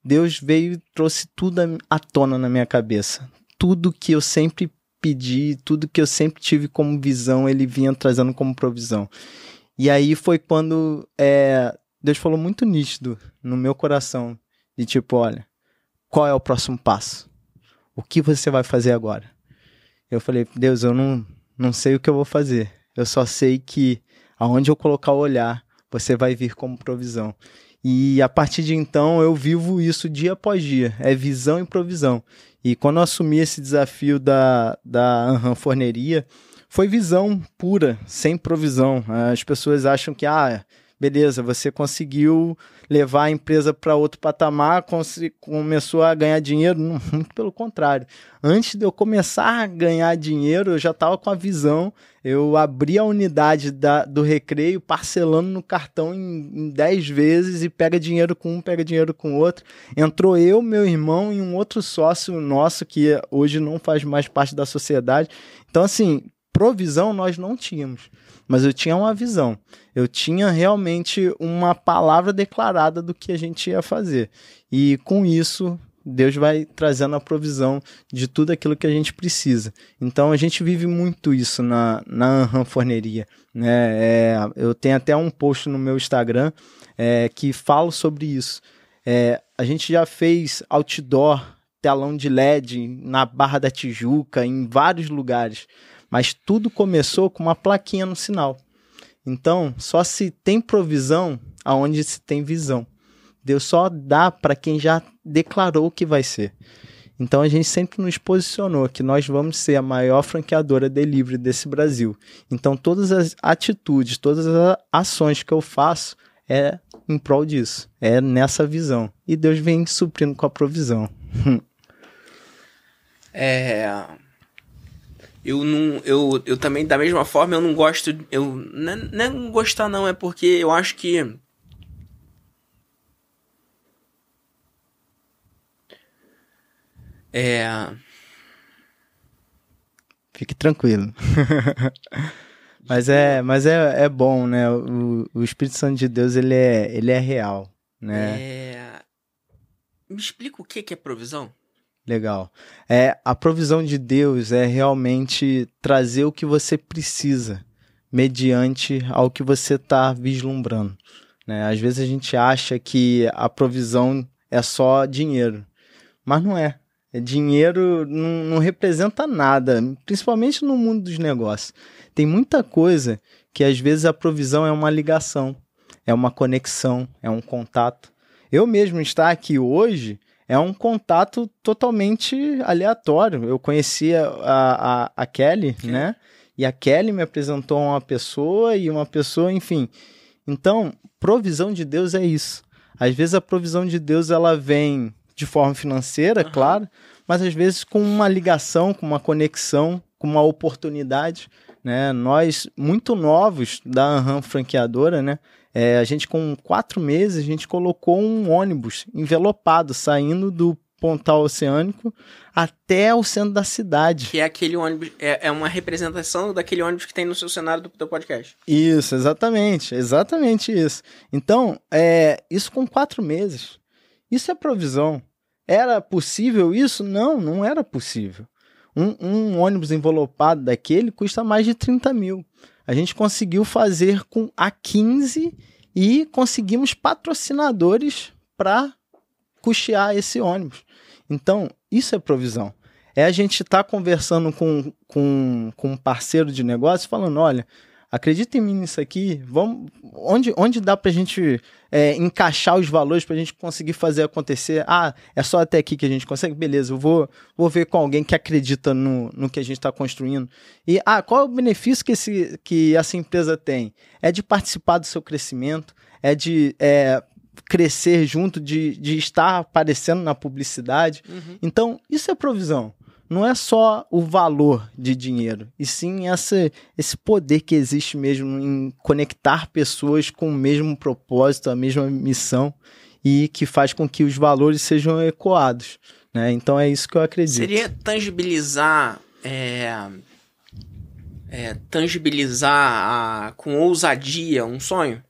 [0.02, 3.30] Deus veio e trouxe tudo à tona na minha cabeça.
[3.58, 4.72] Tudo que eu sempre
[5.06, 9.08] pedi, tudo que eu sempre tive como visão, ele vinha trazendo como provisão.
[9.78, 14.36] E aí foi quando é, Deus falou muito nítido no meu coração,
[14.76, 15.46] de tipo, olha,
[16.08, 17.30] qual é o próximo passo?
[17.94, 19.30] O que você vai fazer agora?
[20.10, 21.24] Eu falei, Deus, eu não,
[21.56, 22.68] não sei o que eu vou fazer.
[22.96, 24.02] Eu só sei que
[24.36, 27.32] aonde eu colocar o olhar, você vai vir como provisão.
[27.84, 30.96] E a partir de então eu vivo isso dia após dia.
[30.98, 32.24] É visão e provisão.
[32.68, 36.26] E quando eu assumi esse desafio da, da Anhan Forneria,
[36.68, 39.04] foi visão pura, sem provisão.
[39.32, 40.64] As pessoas acham que, ah,
[40.98, 42.56] beleza, você conseguiu
[42.88, 44.84] levar a empresa para outro patamar,
[45.40, 46.78] começou a ganhar dinheiro.
[46.78, 48.06] Não, muito pelo contrário.
[48.42, 51.92] Antes de eu começar a ganhar dinheiro, eu já estava com a visão.
[52.24, 57.68] Eu abri a unidade da, do recreio, parcelando no cartão em, em 10 vezes e
[57.68, 59.64] pega dinheiro com um, pega dinheiro com outro.
[59.96, 64.54] Entrou eu, meu irmão e um outro sócio nosso que hoje não faz mais parte
[64.56, 65.28] da sociedade.
[65.70, 68.10] Então, assim, provisão nós não tínhamos
[68.46, 69.58] mas eu tinha uma visão.
[69.94, 74.30] Eu tinha realmente uma palavra declarada do que a gente ia fazer.
[74.70, 77.80] E com isso, Deus vai trazendo a provisão
[78.12, 79.74] de tudo aquilo que a gente precisa.
[80.00, 83.26] Então a gente vive muito isso na, na Forneria.
[83.52, 83.68] Né?
[83.68, 86.52] É, eu tenho até um post no meu Instagram
[86.96, 88.60] é, que falo sobre isso.
[89.04, 91.44] É, a gente já fez outdoor,
[91.82, 95.66] telão de LED na Barra da Tijuca, em vários lugares.
[96.16, 98.56] Mas tudo começou com uma plaquinha no sinal.
[99.26, 102.86] Então, só se tem provisão aonde se tem visão.
[103.44, 106.54] Deus só dá para quem já declarou que vai ser.
[107.20, 111.36] Então a gente sempre nos posicionou que nós vamos ser a maior franqueadora de livre
[111.36, 112.16] desse Brasil.
[112.50, 116.16] Então todas as atitudes, todas as ações que eu faço
[116.48, 119.12] é em prol disso, é nessa visão.
[119.28, 121.10] E Deus vem suprindo com a provisão.
[123.34, 124.16] é,
[125.46, 125.98] eu não.
[126.04, 128.10] Eu, eu também, da mesma forma, eu não gosto.
[128.32, 131.38] Eu, não, é, não é não gostar, não, é porque eu acho que.
[137.32, 137.66] É.
[140.34, 141.14] Fique tranquilo.
[142.88, 144.70] Mas é, mas é, é bom, né?
[144.70, 147.68] O, o Espírito Santo de Deus, ele é, ele é real,
[148.00, 148.40] né?
[148.40, 149.02] É...
[150.08, 151.52] Me explica o que que é provisão?
[152.06, 152.52] Legal.
[152.88, 157.64] É, a provisão de Deus é realmente trazer o que você precisa
[158.12, 160.96] mediante ao que você está vislumbrando.
[161.46, 161.68] Né?
[161.68, 165.66] Às vezes a gente acha que a provisão é só dinheiro,
[166.24, 166.78] mas não é.
[167.12, 171.74] é dinheiro não, não representa nada, principalmente no mundo dos negócios.
[172.14, 173.20] Tem muita coisa
[173.52, 175.56] que às vezes a provisão é uma ligação,
[176.06, 178.12] é uma conexão, é um contato.
[178.50, 183.44] Eu mesmo estar aqui hoje é um contato totalmente aleatório.
[183.44, 185.90] Eu conhecia a, a, a Kelly, Sim.
[185.90, 186.16] né?
[186.56, 189.88] E a Kelly me apresentou uma pessoa e uma pessoa, enfim.
[190.46, 192.62] Então, provisão de Deus é isso.
[192.98, 196.50] Às vezes a provisão de Deus ela vem de forma financeira, uhum.
[196.50, 196.88] claro,
[197.28, 201.50] mas às vezes com uma ligação, com uma conexão, com uma oportunidade.
[201.86, 202.12] Né?
[202.12, 205.38] Nós, muito novos da Anham franqueadora, né?
[205.72, 211.42] É, a gente, com quatro meses, a gente colocou um ônibus envelopado saindo do Pontal
[211.42, 212.12] Oceânico
[212.52, 214.26] até o centro da cidade.
[214.26, 217.84] Que é aquele ônibus, é, é uma representação daquele ônibus que tem no seu cenário
[217.84, 218.56] do, do podcast.
[218.66, 221.04] Isso, exatamente, exatamente isso.
[221.32, 223.78] Então, é, isso com quatro meses.
[224.28, 225.22] Isso é provisão.
[225.68, 227.04] Era possível isso?
[227.04, 228.44] Não, não era possível.
[228.96, 232.44] Um, um ônibus envelopado daquele custa mais de 30 mil
[232.86, 235.52] a gente conseguiu fazer com a 15
[235.94, 238.92] e conseguimos patrocinadores para
[239.60, 240.84] custear esse ônibus.
[241.28, 242.72] Então, isso é provisão.
[243.14, 247.66] É a gente estar tá conversando com, com, com um parceiro de negócio falando: olha,
[248.16, 252.88] acredita em mim nisso aqui, vamos, onde, onde dá para a gente é, encaixar os
[252.88, 254.84] valores para a gente conseguir fazer acontecer?
[254.86, 256.54] Ah, é só até aqui que a gente consegue?
[256.54, 259.92] Beleza, eu vou, vou ver com alguém que acredita no, no que a gente está
[259.92, 260.48] construindo.
[260.86, 263.92] E, ah, qual é o benefício que, esse, que essa empresa tem?
[264.20, 267.22] É de participar do seu crescimento, é de é,
[267.66, 271.22] crescer junto, de, de estar aparecendo na publicidade.
[271.28, 271.58] Uhum.
[271.62, 272.94] Então, isso é provisão
[273.28, 278.60] não é só o valor de dinheiro, e sim essa, esse poder que existe mesmo
[278.60, 282.72] em conectar pessoas com o mesmo propósito, a mesma missão,
[283.24, 285.98] e que faz com que os valores sejam ecoados.
[286.32, 286.52] Né?
[286.52, 287.56] Então é isso que eu acredito.
[287.56, 289.20] Seria tangibilizar.
[289.42, 290.08] É,
[291.48, 295.22] é, tangibilizar a, com ousadia um sonho?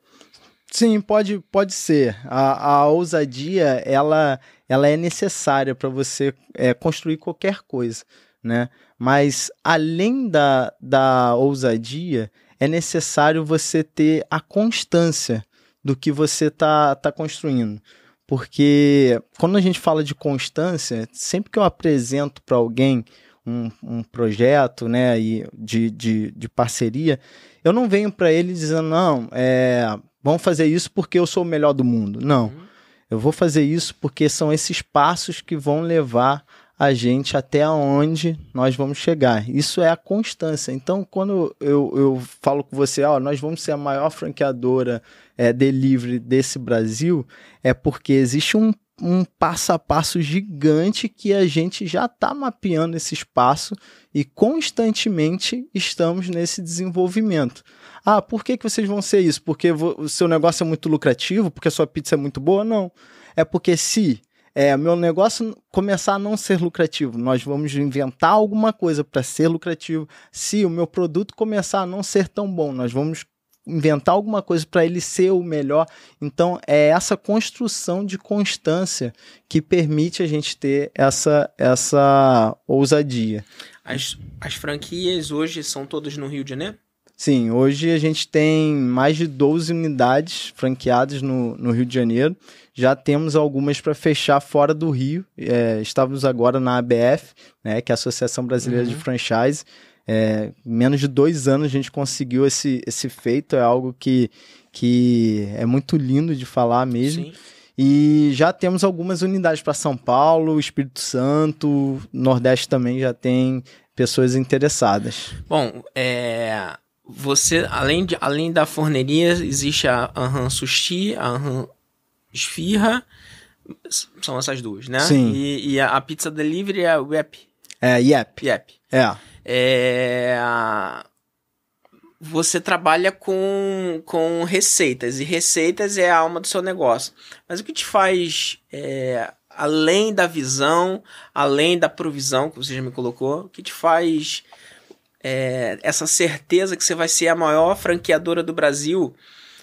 [0.70, 2.16] Sim, pode, pode ser.
[2.26, 8.04] A, a ousadia, ela, ela é necessária para você é, construir qualquer coisa,
[8.42, 8.68] né?
[8.98, 15.44] Mas além da, da ousadia, é necessário você ter a constância
[15.84, 17.80] do que você está tá construindo.
[18.26, 23.04] Porque quando a gente fala de constância, sempre que eu apresento para alguém
[23.46, 25.16] um, um, projeto né,
[25.54, 27.20] de, de, de parceria,
[27.62, 29.86] eu não venho para ele dizendo, não, é,
[30.22, 32.18] vamos fazer isso porque eu sou o melhor do mundo.
[32.20, 32.46] Não.
[32.46, 32.65] Uhum.
[33.10, 36.44] Eu vou fazer isso porque são esses passos que vão levar
[36.78, 39.48] a gente até onde nós vamos chegar.
[39.48, 40.72] Isso é a constância.
[40.72, 45.02] Então, quando eu, eu falo com você, ó, nós vamos ser a maior franqueadora
[45.38, 47.26] é, delivery desse Brasil,
[47.62, 52.96] é porque existe um, um passo a passo gigante que a gente já está mapeando
[52.96, 53.74] esse espaço
[54.14, 57.62] e constantemente estamos nesse desenvolvimento.
[58.04, 59.42] Ah, por que, que vocês vão ser isso?
[59.42, 61.50] Porque o seu negócio é muito lucrativo?
[61.50, 62.64] Porque a sua pizza é muito boa?
[62.64, 62.90] Não.
[63.36, 64.22] É porque se
[64.54, 69.48] é, meu negócio começar a não ser lucrativo, nós vamos inventar alguma coisa para ser
[69.48, 70.08] lucrativo.
[70.32, 73.26] Se o meu produto começar a não ser tão bom, nós vamos
[73.66, 75.86] inventar alguma coisa para ele ser o melhor.
[76.20, 79.12] Então, é essa construção de constância
[79.48, 83.44] que permite a gente ter essa, essa ousadia.
[83.84, 86.76] As, as franquias hoje são todas no Rio de Janeiro?
[87.16, 92.36] Sim, hoje a gente tem mais de 12 unidades franqueadas no, no Rio de Janeiro.
[92.74, 95.24] Já temos algumas para fechar fora do Rio.
[95.38, 97.32] É, estávamos agora na ABF,
[97.64, 98.90] né, que é a Associação Brasileira uhum.
[98.90, 99.64] de Franchise.
[100.06, 103.56] É, menos de dois anos a gente conseguiu esse, esse feito.
[103.56, 104.30] É algo que,
[104.72, 107.24] que é muito lindo de falar mesmo.
[107.24, 107.32] Sim.
[107.78, 113.62] E já temos algumas unidades para São Paulo, Espírito Santo, Nordeste também já tem
[113.94, 115.32] pessoas interessadas.
[115.46, 121.68] Bom, é, você, além, de, além da forneria, existe a Anhan Sushi, a Anhan
[122.32, 123.04] Esfirra,
[124.22, 125.00] são essas duas, né?
[125.00, 125.32] Sim.
[125.32, 127.38] E, e a, a, pizza delivery é o Yep.
[127.80, 128.46] É, Yep.
[128.46, 128.74] Yep.
[128.90, 129.16] É.
[129.48, 130.36] é
[132.20, 137.12] você trabalha com, com receitas, e receitas é a alma do seu negócio.
[137.48, 141.02] Mas o que te faz, é, além da visão,
[141.34, 144.42] além da provisão que você já me colocou, o que te faz
[145.22, 149.14] é, essa certeza que você vai ser a maior franqueadora do Brasil,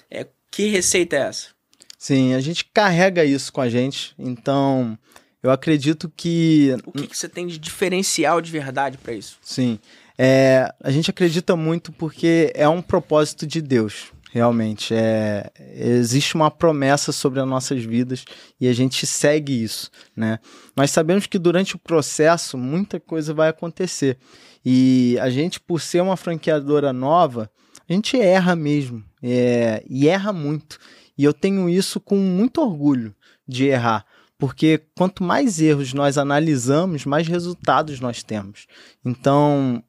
[0.10, 1.48] é, que receita é essa?
[1.98, 4.98] Sim, a gente carrega isso com a gente, então
[5.44, 6.76] eu acredito que.
[6.86, 9.38] O que, que você tem de diferencial de verdade para isso?
[9.42, 9.78] Sim,
[10.18, 14.96] é, a gente acredita muito porque é um propósito de Deus realmente.
[14.96, 18.26] É, existe uma promessa sobre as nossas vidas
[18.60, 20.40] e a gente segue isso, né?
[20.76, 24.18] Mas sabemos que durante o processo muita coisa vai acontecer.
[24.66, 27.52] E a gente, por ser uma franqueadora nova,
[27.88, 29.04] a gente erra mesmo.
[29.22, 30.80] É, e erra muito.
[31.16, 33.14] E eu tenho isso com muito orgulho
[33.48, 34.04] de errar.
[34.44, 38.68] Porque quanto mais erros nós analisamos, mais resultados nós temos.
[39.06, 39.82] Então,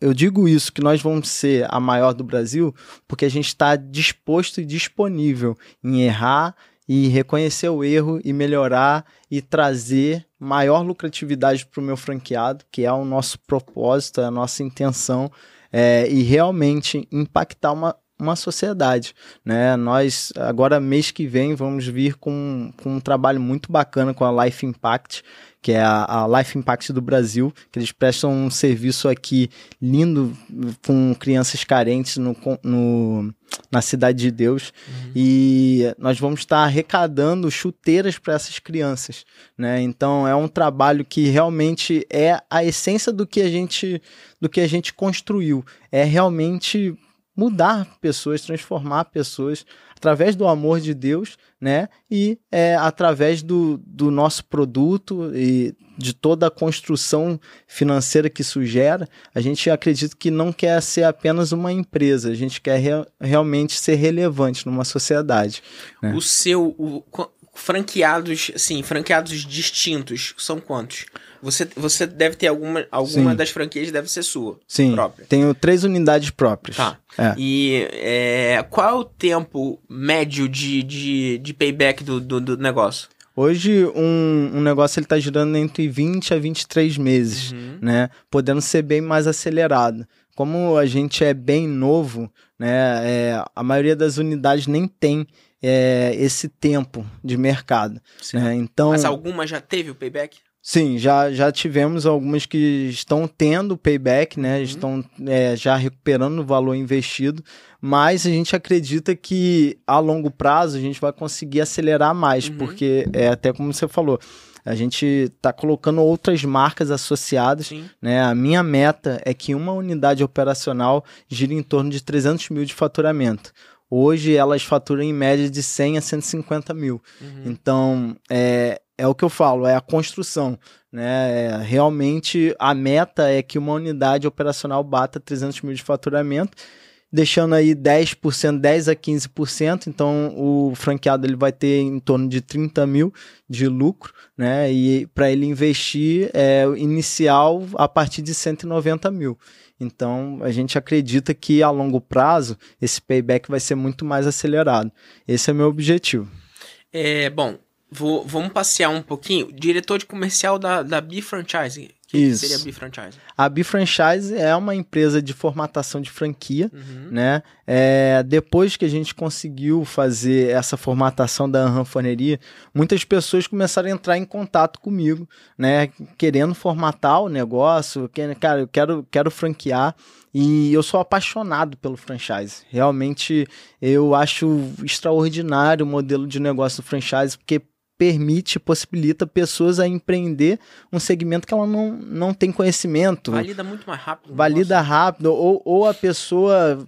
[0.00, 2.74] eu digo isso, que nós vamos ser a maior do Brasil,
[3.06, 6.56] porque a gente está disposto e disponível em errar
[6.88, 12.84] e reconhecer o erro e melhorar e trazer maior lucratividade para o meu franqueado, que
[12.84, 15.30] é o nosso propósito, é a nossa intenção,
[15.72, 19.14] é, e realmente impactar uma, uma sociedade,
[19.44, 19.76] né?
[19.76, 24.44] Nós agora mês que vem vamos vir com, com um trabalho muito bacana com a
[24.44, 25.22] Life Impact,
[25.62, 29.50] que é a, a, Life Impact do Brasil, que eles prestam um serviço aqui
[29.80, 30.36] lindo
[30.86, 33.34] com crianças carentes no, no
[33.70, 34.72] na Cidade de Deus.
[34.88, 35.12] Uhum.
[35.14, 39.24] E nós vamos estar arrecadando chuteiras para essas crianças.
[39.56, 39.82] Né?
[39.82, 44.00] Então é um trabalho que realmente é a essência do que a gente,
[44.40, 45.64] do que a gente construiu.
[45.92, 46.96] É realmente
[47.40, 49.64] mudar pessoas, transformar pessoas
[49.96, 51.88] através do amor de Deus, né?
[52.10, 58.62] E é, através do, do nosso produto e de toda a construção financeira que isso
[58.64, 62.90] gera, a gente acredita que não quer ser apenas uma empresa, a gente quer re
[63.18, 65.62] realmente ser relevante numa sociedade.
[66.02, 66.12] Né?
[66.14, 66.74] O seu.
[66.78, 67.02] O,
[67.54, 71.06] franqueados, sim, franqueados distintos, são quantos?
[71.42, 74.58] Você, você deve ter alguma, alguma das franquias deve ser sua.
[74.66, 74.92] Sim.
[74.92, 75.26] Própria.
[75.26, 76.76] Tenho três unidades próprias.
[76.76, 76.98] Tá.
[77.16, 77.34] É.
[77.36, 83.08] E é, qual é o tempo médio de, de, de payback do, do, do negócio?
[83.34, 87.78] Hoje, um, um negócio ele está girando entre 20 a 23 meses, uhum.
[87.80, 88.10] né?
[88.30, 90.06] Podendo ser bem mais acelerado.
[90.34, 93.00] Como a gente é bem novo, né?
[93.02, 95.26] É, a maioria das unidades nem tem
[95.62, 98.00] é, esse tempo de mercado.
[98.32, 98.54] Né?
[98.54, 100.38] Então, Mas alguma já teve o payback?
[100.62, 104.58] Sim, já, já tivemos algumas que estão tendo payback, né?
[104.58, 104.62] Uhum.
[104.62, 107.42] Estão é, já recuperando o valor investido,
[107.80, 112.58] mas a gente acredita que a longo prazo a gente vai conseguir acelerar mais, uhum.
[112.58, 114.20] porque é até como você falou,
[114.64, 117.68] a gente está colocando outras marcas associadas.
[117.68, 117.88] Sim.
[118.00, 118.20] Né?
[118.22, 122.74] A minha meta é que uma unidade operacional gire em torno de 300 mil de
[122.74, 123.52] faturamento.
[123.90, 127.02] Hoje elas faturam em média de 100 a 150 mil.
[127.20, 127.42] Uhum.
[127.46, 130.58] Então, é, é o que eu falo, é a construção.
[130.92, 131.46] Né?
[131.46, 136.56] É, realmente a meta é que uma unidade operacional bata 300 mil de faturamento,
[137.10, 139.86] deixando aí 10%, 10 a 15%.
[139.86, 143.12] Então o franqueado ele vai ter em torno de 30 mil
[143.48, 144.70] de lucro, né?
[144.70, 149.38] E para ele investir é inicial a partir de 190 mil.
[149.82, 154.92] Então, a gente acredita que a longo prazo esse payback vai ser muito mais acelerado.
[155.26, 156.30] Esse é meu objetivo.
[156.92, 157.56] É, bom,
[157.90, 159.50] vou, vamos passear um pouquinho.
[159.52, 161.90] Diretor de comercial da, da B-Franchise.
[162.10, 162.40] Que Isso.
[162.40, 163.18] seria a B-Franchise?
[163.38, 167.08] A B-Franchise é uma empresa de formatação de franquia, uhum.
[167.08, 167.40] né?
[167.64, 172.40] É, depois que a gente conseguiu fazer essa formatação da ranfoneria,
[172.74, 175.88] muitas pessoas começaram a entrar em contato comigo, né?
[176.18, 179.94] Querendo formatar o negócio, que, cara, eu quero, quero franquear.
[180.34, 182.62] E eu sou apaixonado pelo franchise.
[182.70, 183.46] Realmente
[183.80, 187.62] eu acho extraordinário o modelo de negócio do franchise, porque
[188.00, 190.58] permite, possibilita pessoas a empreender
[190.90, 193.30] um segmento que ela não, não tem conhecimento.
[193.30, 194.34] Valida muito mais rápido.
[194.34, 194.90] Valida negócio.
[194.90, 196.82] rápido, ou, ou a pessoa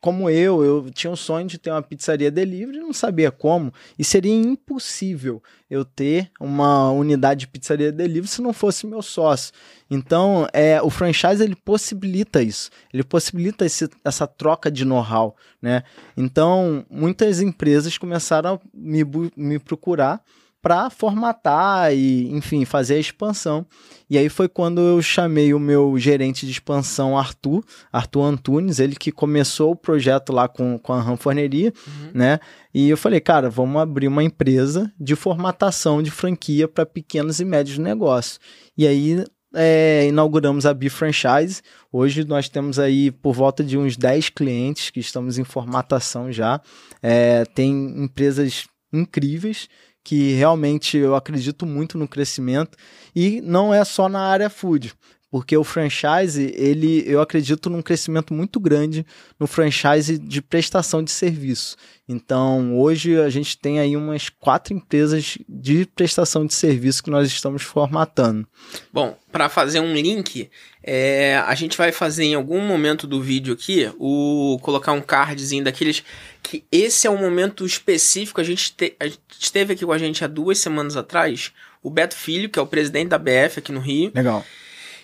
[0.00, 4.04] como eu, eu tinha um sonho de ter uma pizzaria delivery, não sabia como, e
[4.04, 9.52] seria impossível eu ter uma unidade de pizzaria delivery se não fosse meu sócio.
[9.90, 15.82] Então, é, o franchise ele possibilita isso, ele possibilita esse, essa troca de know-how, né?
[16.16, 19.02] Então, muitas empresas começaram a me,
[19.36, 20.22] me procurar
[20.66, 23.64] para formatar e, enfim, fazer a expansão.
[24.10, 28.96] E aí foi quando eu chamei o meu gerente de expansão, Arthur, Arthur Antunes, ele
[28.96, 32.10] que começou o projeto lá com, com a Ranforneria, uhum.
[32.12, 32.40] né?
[32.74, 37.44] E eu falei, cara, vamos abrir uma empresa de formatação de franquia para pequenos e
[37.44, 38.40] médios negócios.
[38.76, 41.62] E aí é, inauguramos a B-Franchise.
[41.92, 46.60] Hoje nós temos aí por volta de uns 10 clientes que estamos em formatação já.
[47.00, 49.68] É, tem empresas incríveis
[50.06, 52.78] que realmente eu acredito muito no crescimento
[53.12, 54.94] e não é só na área food.
[55.30, 59.04] Porque o franchise, ele, eu acredito num crescimento muito grande
[59.38, 61.76] no franchise de prestação de serviço.
[62.08, 67.26] Então, hoje a gente tem aí umas quatro empresas de prestação de serviço que nós
[67.26, 68.46] estamos formatando.
[68.92, 70.48] Bom, para fazer um link,
[70.82, 75.64] é, a gente vai fazer em algum momento do vídeo aqui, o colocar um cardzinho
[75.64, 76.04] daqueles
[76.40, 78.40] que esse é um momento específico.
[78.40, 81.52] A gente, te, a gente esteve aqui com a gente há duas semanas atrás,
[81.82, 84.12] o Beto Filho, que é o presidente da BF aqui no Rio.
[84.14, 84.44] Legal.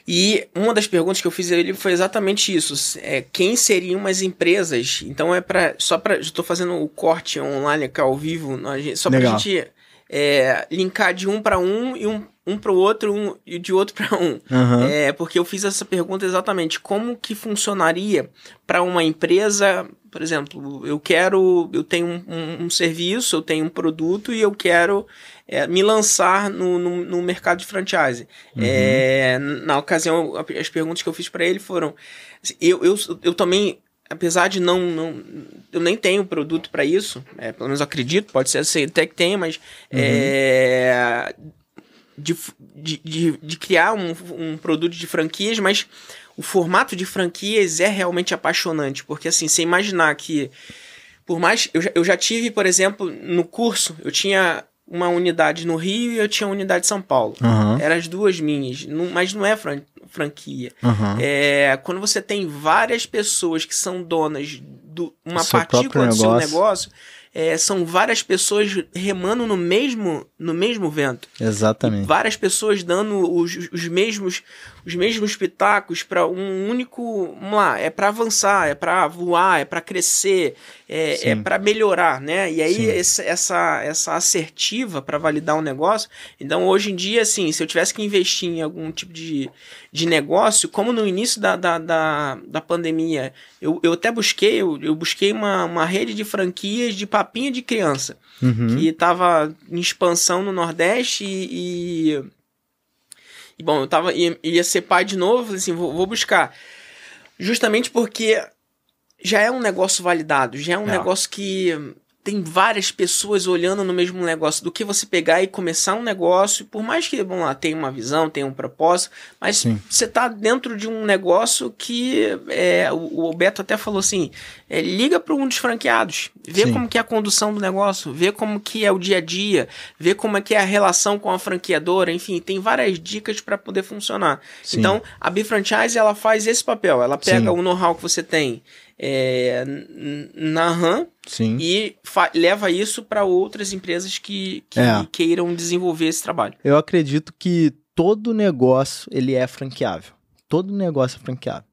[0.06, 4.06] E uma das perguntas que eu fiz a ele foi exatamente isso: é, quem seriam
[4.06, 5.02] as empresas?
[5.04, 8.58] Então é para só para estou fazendo o corte online aqui ao vivo,
[8.96, 9.66] só para a gente
[10.12, 13.72] é, linkar de um para um e um, um para o outro um, e de
[13.72, 14.40] outro para um.
[14.50, 14.82] Uhum.
[14.84, 18.28] É, porque eu fiz essa pergunta exatamente como que funcionaria
[18.66, 23.64] para uma empresa, por exemplo, eu quero, eu tenho um, um, um serviço, eu tenho
[23.64, 25.06] um produto e eu quero
[25.46, 28.26] é, me lançar no, no, no, mercado de franchise.
[28.56, 28.62] Uhum.
[28.64, 31.94] É, na ocasião, as perguntas que eu fiz para ele foram:
[32.42, 33.78] assim, eu, eu, eu também,
[34.08, 35.22] apesar de não, não
[35.72, 39.14] eu nem tenho produto para isso, é, pelo menos acredito, pode ser assim, até que
[39.14, 39.60] tenha, mas uhum.
[39.92, 41.34] é,
[42.16, 42.36] de,
[42.74, 45.86] de, de, de, criar um, um produto de franquias, mas
[46.36, 50.50] o formato de franquias é realmente apaixonante, porque assim, você imaginar que
[51.24, 55.66] por mais eu já, eu já tive, por exemplo, no curso, eu tinha uma unidade
[55.66, 57.34] no Rio e eu tinha uma unidade em São Paulo.
[57.40, 57.78] Uhum.
[57.78, 60.70] Eram as duas minhas, não, mas não é fran franquia.
[60.82, 61.16] Uhum.
[61.18, 66.90] É, quando você tem várias pessoas que são donas de uma partícula do seu negócio,
[67.34, 71.28] é, são várias pessoas remando no mesmo, no mesmo vento.
[71.40, 72.02] Exatamente.
[72.02, 74.42] E várias pessoas dando os, os mesmos
[74.84, 79.64] os mesmos pitacos para um único, vamos lá, é para avançar, é para voar, é
[79.64, 80.54] para crescer,
[80.88, 82.52] é, é para melhorar, né?
[82.52, 86.10] E aí esse, essa essa assertiva para validar um negócio.
[86.40, 89.48] Então hoje em dia, assim, se eu tivesse que investir em algum tipo de,
[89.92, 94.78] de negócio, como no início da, da, da, da pandemia, eu, eu até busquei, eu,
[94.82, 98.76] eu busquei uma, uma rede de franquias de papinha de criança uhum.
[98.76, 102.24] que estava em expansão no Nordeste e, e e
[103.62, 106.54] bom, eu tava, ia, ia ser pai de novo, falei assim, vou, vou, buscar.
[107.38, 108.42] Justamente porque
[109.22, 110.92] já é um negócio validado, já é um é.
[110.92, 111.94] negócio que
[112.24, 116.64] tem várias pessoas olhando no mesmo negócio do que você pegar e começar um negócio,
[116.64, 119.10] por mais que, vamos lá, tenha uma visão, tenha um propósito,
[119.40, 119.80] mas Sim.
[119.90, 124.30] você está dentro de um negócio que é, o, o Beto até falou assim,
[124.70, 126.72] é, liga para um dos franqueados, vê Sim.
[126.72, 129.68] como que é a condução do negócio, vê como que é o dia a dia,
[129.98, 133.58] vê como é que é a relação com a franqueadora, enfim, tem várias dicas para
[133.58, 134.40] poder funcionar.
[134.62, 134.78] Sim.
[134.78, 138.62] Então, a B-Franchise, ela faz esse papel, ela pega o know-how que você tem,
[138.98, 139.64] é,
[140.34, 141.56] na RAM Sim.
[141.60, 141.96] e
[142.34, 145.06] leva isso para outras empresas que, que é.
[145.10, 146.54] queiram desenvolver esse trabalho.
[146.64, 150.12] Eu acredito que todo negócio ele é franqueável.
[150.48, 151.64] Todo negócio é franqueável.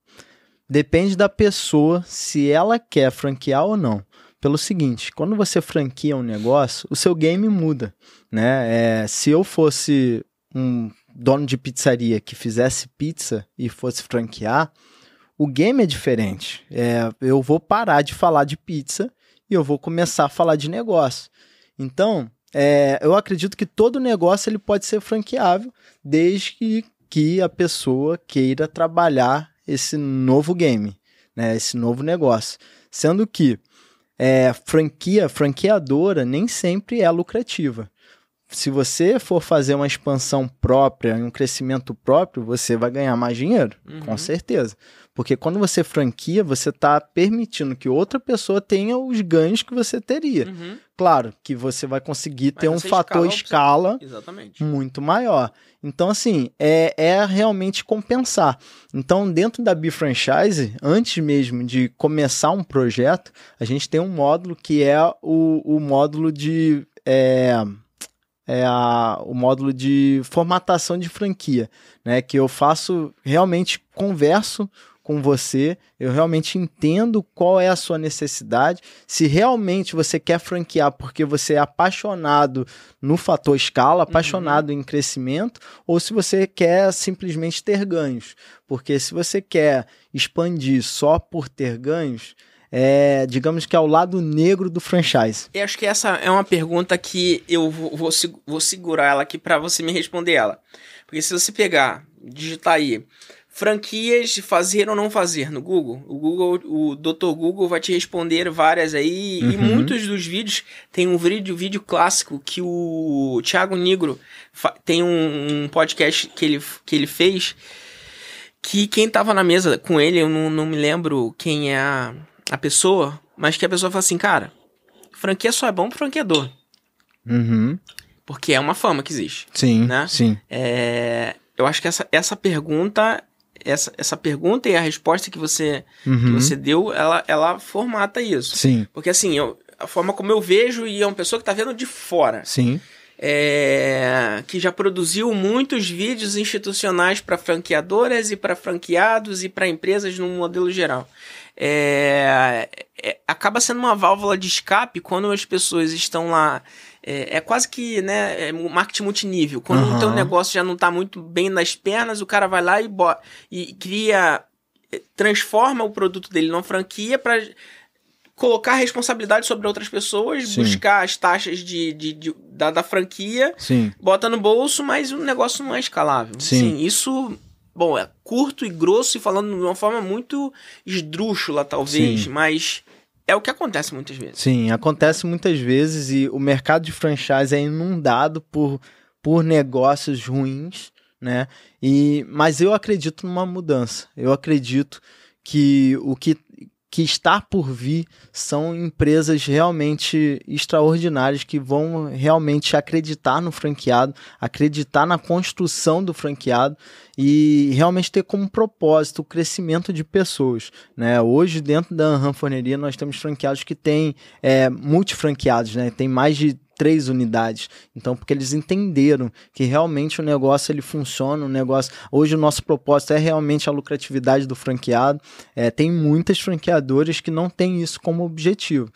[0.70, 4.03] Depende da pessoa se ela quer franquear ou não.
[4.39, 7.93] Pelo seguinte, quando você franquia um negócio, o seu game muda,
[8.32, 9.01] né?
[9.01, 10.24] É, se eu fosse
[10.55, 14.72] um dono de pizzaria que fizesse pizza e fosse franquear,
[15.39, 16.65] o game é diferente.
[16.69, 19.09] É, eu vou parar de falar de pizza
[19.49, 21.31] e eu vou começar a falar de negócio.
[21.79, 25.73] Então, é, eu acredito que todo negócio ele pode ser franqueável,
[26.03, 30.99] desde que, que a pessoa queira trabalhar esse novo game,
[31.33, 32.59] né, esse novo negócio.
[32.91, 33.57] Sendo que
[34.17, 37.89] é, franquia, franqueadora nem sempre é lucrativa.
[38.49, 43.77] Se você for fazer uma expansão própria, um crescimento próprio, você vai ganhar mais dinheiro,
[43.87, 44.01] uhum.
[44.01, 44.75] com certeza.
[45.20, 49.99] Porque quando você franquia, você está permitindo que outra pessoa tenha os ganhos que você
[49.99, 50.47] teria.
[50.47, 50.78] Uhum.
[50.97, 55.51] Claro que você vai conseguir ter um fator escala, escala muito maior.
[55.84, 58.57] Então, assim, é, é realmente compensar.
[58.93, 64.55] Então, dentro da B-Franchise, antes mesmo de começar um projeto, a gente tem um módulo
[64.55, 66.88] que é o, o módulo de.
[67.05, 67.55] É,
[68.47, 71.70] é a, o módulo de formatação de franquia,
[72.05, 72.22] né?
[72.22, 74.70] Que eu faço realmente converso
[75.10, 78.80] com você, eu realmente entendo qual é a sua necessidade.
[79.07, 82.64] Se realmente você quer franquear porque você é apaixonado
[83.01, 84.82] no fator escala, apaixonado uhum.
[84.82, 88.36] em crescimento, ou se você quer simplesmente ter ganhos.
[88.68, 92.36] Porque se você quer expandir só por ter ganhos,
[92.72, 95.49] é, digamos que é o lado negro do franchise?
[95.51, 98.10] Eu acho que essa é uma pergunta que eu vou, vou,
[98.45, 100.60] vou segurar ela aqui para você me responder ela.
[101.07, 103.03] Porque se você pegar, digitar aí
[103.60, 106.01] franquias fazer ou não fazer no Google.
[106.07, 107.36] O Google, o Dr.
[107.36, 109.51] Google vai te responder várias aí uhum.
[109.51, 114.18] e muitos dos vídeos tem um vídeo, vídeo clássico que o Thiago Negro
[114.86, 117.53] tem um, um, podcast que ele, que ele fez
[118.62, 122.16] que quem tava na mesa com ele, eu não, não me lembro quem é a,
[122.49, 124.53] a pessoa, mas que a pessoa fala assim, cara,
[125.12, 126.49] franquia só é bom pro franqueador.
[127.28, 127.78] Uhum.
[128.26, 129.47] Porque é uma fama que existe.
[129.53, 130.07] Sim, Né?
[130.07, 130.38] sim.
[130.49, 133.22] É, eu acho que essa, essa pergunta,
[133.66, 136.34] essa, essa pergunta e a resposta que você, que Uhum.
[136.39, 138.55] você deu, ela, ela formata isso.
[138.57, 141.53] Sim, Porque assim, eu- a forma como eu vejo e é uma pessoa que tá
[141.53, 142.80] vendo de fora, sim.
[143.18, 150.18] é, que já produziu muitos vídeos institucionais para franqueadoras e para franqueados e para empresas
[150.20, 151.07] no modelo geral.
[151.62, 152.70] É,
[153.03, 156.62] é, acaba sendo uma válvula de escape quando as pessoas estão lá.
[157.01, 159.61] É, é quase que né, é marketing multinível.
[159.61, 162.81] Quando o teu negócio já não está muito bem nas pernas, o cara vai lá
[162.81, 162.89] e,
[163.49, 164.43] e cria.
[164.91, 167.41] é, transforma o produto dele numa franquia para
[168.35, 170.61] colocar responsabilidade sobre outras pessoas, Sim.
[170.63, 173.91] buscar as taxas de, de- de- da, da franquia, Sim.
[174.01, 176.33] bota no bolso, mas o negócio não é escalável.
[176.39, 176.55] Sim.
[176.57, 177.37] Assim, isso,
[177.75, 180.53] bom, é curto e grosso e falando de uma forma muito
[180.85, 182.29] esdrúxula, talvez, Sim.
[182.29, 182.81] mas
[183.30, 184.39] é o que acontece muitas vezes.
[184.39, 188.82] Sim, acontece muitas vezes e o mercado de franchise é inundado por,
[189.21, 191.47] por negócios ruins, né?
[191.82, 194.07] E, mas eu acredito numa mudança.
[194.17, 194.99] Eu acredito
[195.43, 196.38] que o que,
[196.91, 205.05] que está por vir são empresas realmente extraordinárias que vão realmente acreditar no franqueado, acreditar
[205.05, 206.75] na construção do franqueado
[207.17, 210.71] e realmente ter como propósito o crescimento de pessoas.
[210.97, 211.21] Né?
[211.21, 215.91] Hoje, dentro da Anham Forneria, nós temos franqueados que têm é, multifranqueados, né?
[215.91, 217.69] tem mais de três unidades.
[217.93, 221.91] Então, porque eles entenderam que realmente o negócio ele funciona, o negócio.
[222.09, 225.19] Hoje o nosso propósito é realmente a lucratividade do franqueado.
[225.53, 228.89] É, tem muitas franqueadoras que não têm isso como objetivo.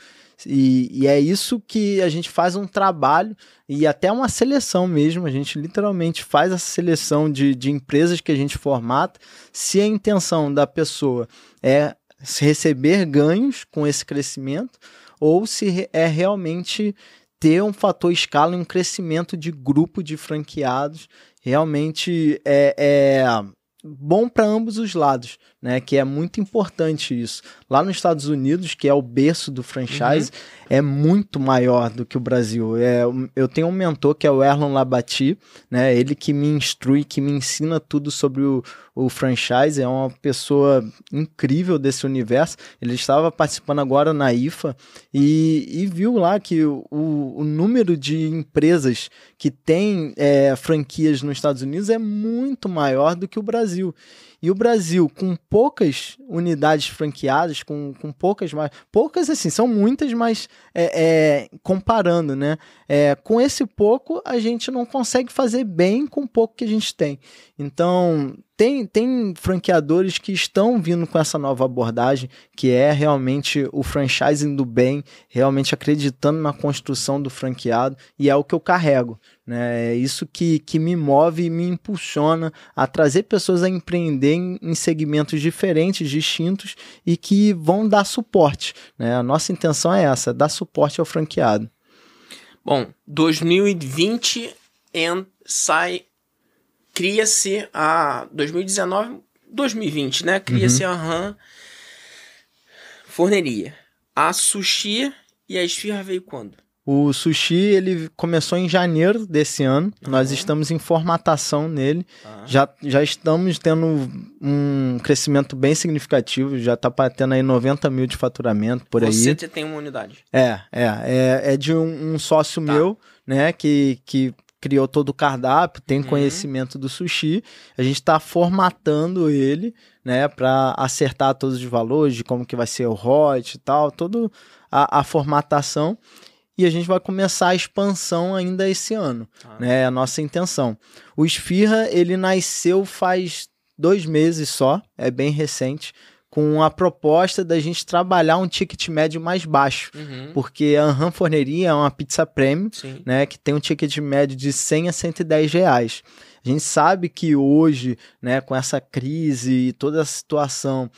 [0.45, 3.35] E, e é isso que a gente faz um trabalho
[3.67, 5.25] e até uma seleção mesmo.
[5.25, 9.19] A gente literalmente faz essa seleção de, de empresas que a gente formata.
[9.51, 11.27] Se a intenção da pessoa
[11.61, 11.95] é
[12.39, 14.79] receber ganhos com esse crescimento,
[15.19, 16.93] ou se é realmente
[17.43, 21.09] ter um fator escala e um crescimento de grupo de franqueados
[21.41, 23.25] realmente é, é
[23.83, 25.81] bom para ambos os lados, né?
[25.81, 27.41] Que é muito importante isso.
[27.69, 30.31] Lá nos Estados Unidos, que é o berço do franchise,
[30.69, 32.77] é muito maior do que o Brasil.
[32.77, 33.03] É,
[33.35, 35.37] eu tenho um mentor que é o Erlon Labati,
[35.69, 35.93] né?
[35.95, 38.63] Ele que me instrui, que me ensina tudo sobre o,
[38.95, 39.81] o franchise.
[39.81, 42.55] É uma pessoa incrível desse universo.
[42.81, 44.75] Ele estava participando agora na IFA
[45.13, 51.37] e, e viu lá que o, o número de empresas que tem é, franquias nos
[51.37, 53.72] Estados Unidos é muito maior do que o Brasil.
[54.41, 58.71] E o Brasil, com poucas unidades franqueadas, com, com poucas mais.
[58.91, 62.57] Poucas, assim, são muitas, mas é, é, comparando, né?
[62.95, 66.67] É, com esse pouco, a gente não consegue fazer bem com o pouco que a
[66.67, 67.17] gente tem.
[67.57, 73.81] Então, tem, tem franqueadores que estão vindo com essa nova abordagem, que é realmente o
[73.81, 79.19] franchising do bem, realmente acreditando na construção do franqueado, e é o que eu carrego.
[79.43, 79.93] Né?
[79.93, 84.59] É isso que, que me move e me impulsiona a trazer pessoas a empreender em,
[84.61, 88.75] em segmentos diferentes, distintos, e que vão dar suporte.
[88.99, 89.15] Né?
[89.15, 91.72] A nossa intenção é essa, dar suporte ao franqueado.
[92.63, 94.55] Bom, 2020
[94.93, 96.05] en- sai.
[96.93, 98.27] Cria-se a.
[98.31, 99.21] 2019.
[99.49, 100.39] 2020, né?
[100.39, 101.35] Cria-se a RAM
[103.05, 103.75] Forneria.
[104.15, 105.13] A Sushi
[105.47, 106.57] e a Esfirra veio quando?
[106.85, 109.91] O sushi ele começou em janeiro desse ano.
[110.05, 110.33] Nós Uhum.
[110.33, 112.05] estamos em formatação nele.
[112.21, 112.43] Tá.
[112.45, 113.85] Já, já estamos tendo
[114.41, 116.57] um crescimento bem significativo.
[116.57, 119.35] Já está batendo aí 90 mil de faturamento por Você aí.
[119.35, 120.25] te- tem uma unidade.
[120.33, 122.73] É, é, é, é de um, um sócio Tá.
[122.73, 126.03] meu, né, que, que criou todo o cardápio, tem Uhum.
[126.07, 127.41] conhecimento do sushi.
[127.77, 129.73] A gente está formatando ele,
[130.03, 133.89] né, para acertar todos os valores de como que vai ser o hot e tal,
[133.91, 134.29] toda
[134.69, 135.97] a, a formatação.
[136.57, 139.57] E a gente vai começar a expansão ainda esse ano, Tá.
[139.59, 140.77] né, é a nossa intenção.
[141.17, 143.47] O Esfirra, ele nasceu faz
[143.77, 145.93] dois meses só, é bem recente,
[146.29, 150.31] com a proposta da gente trabalhar um ticket médio mais baixo Uhum.
[150.33, 153.01] porque a Anham Forneria é uma pizza premium, Sim.
[153.05, 156.01] né, que tem um ticket médio de 100 a 110 reais.
[156.45, 160.89] A gente sabe que hoje, né, com essa crise e toda a situação,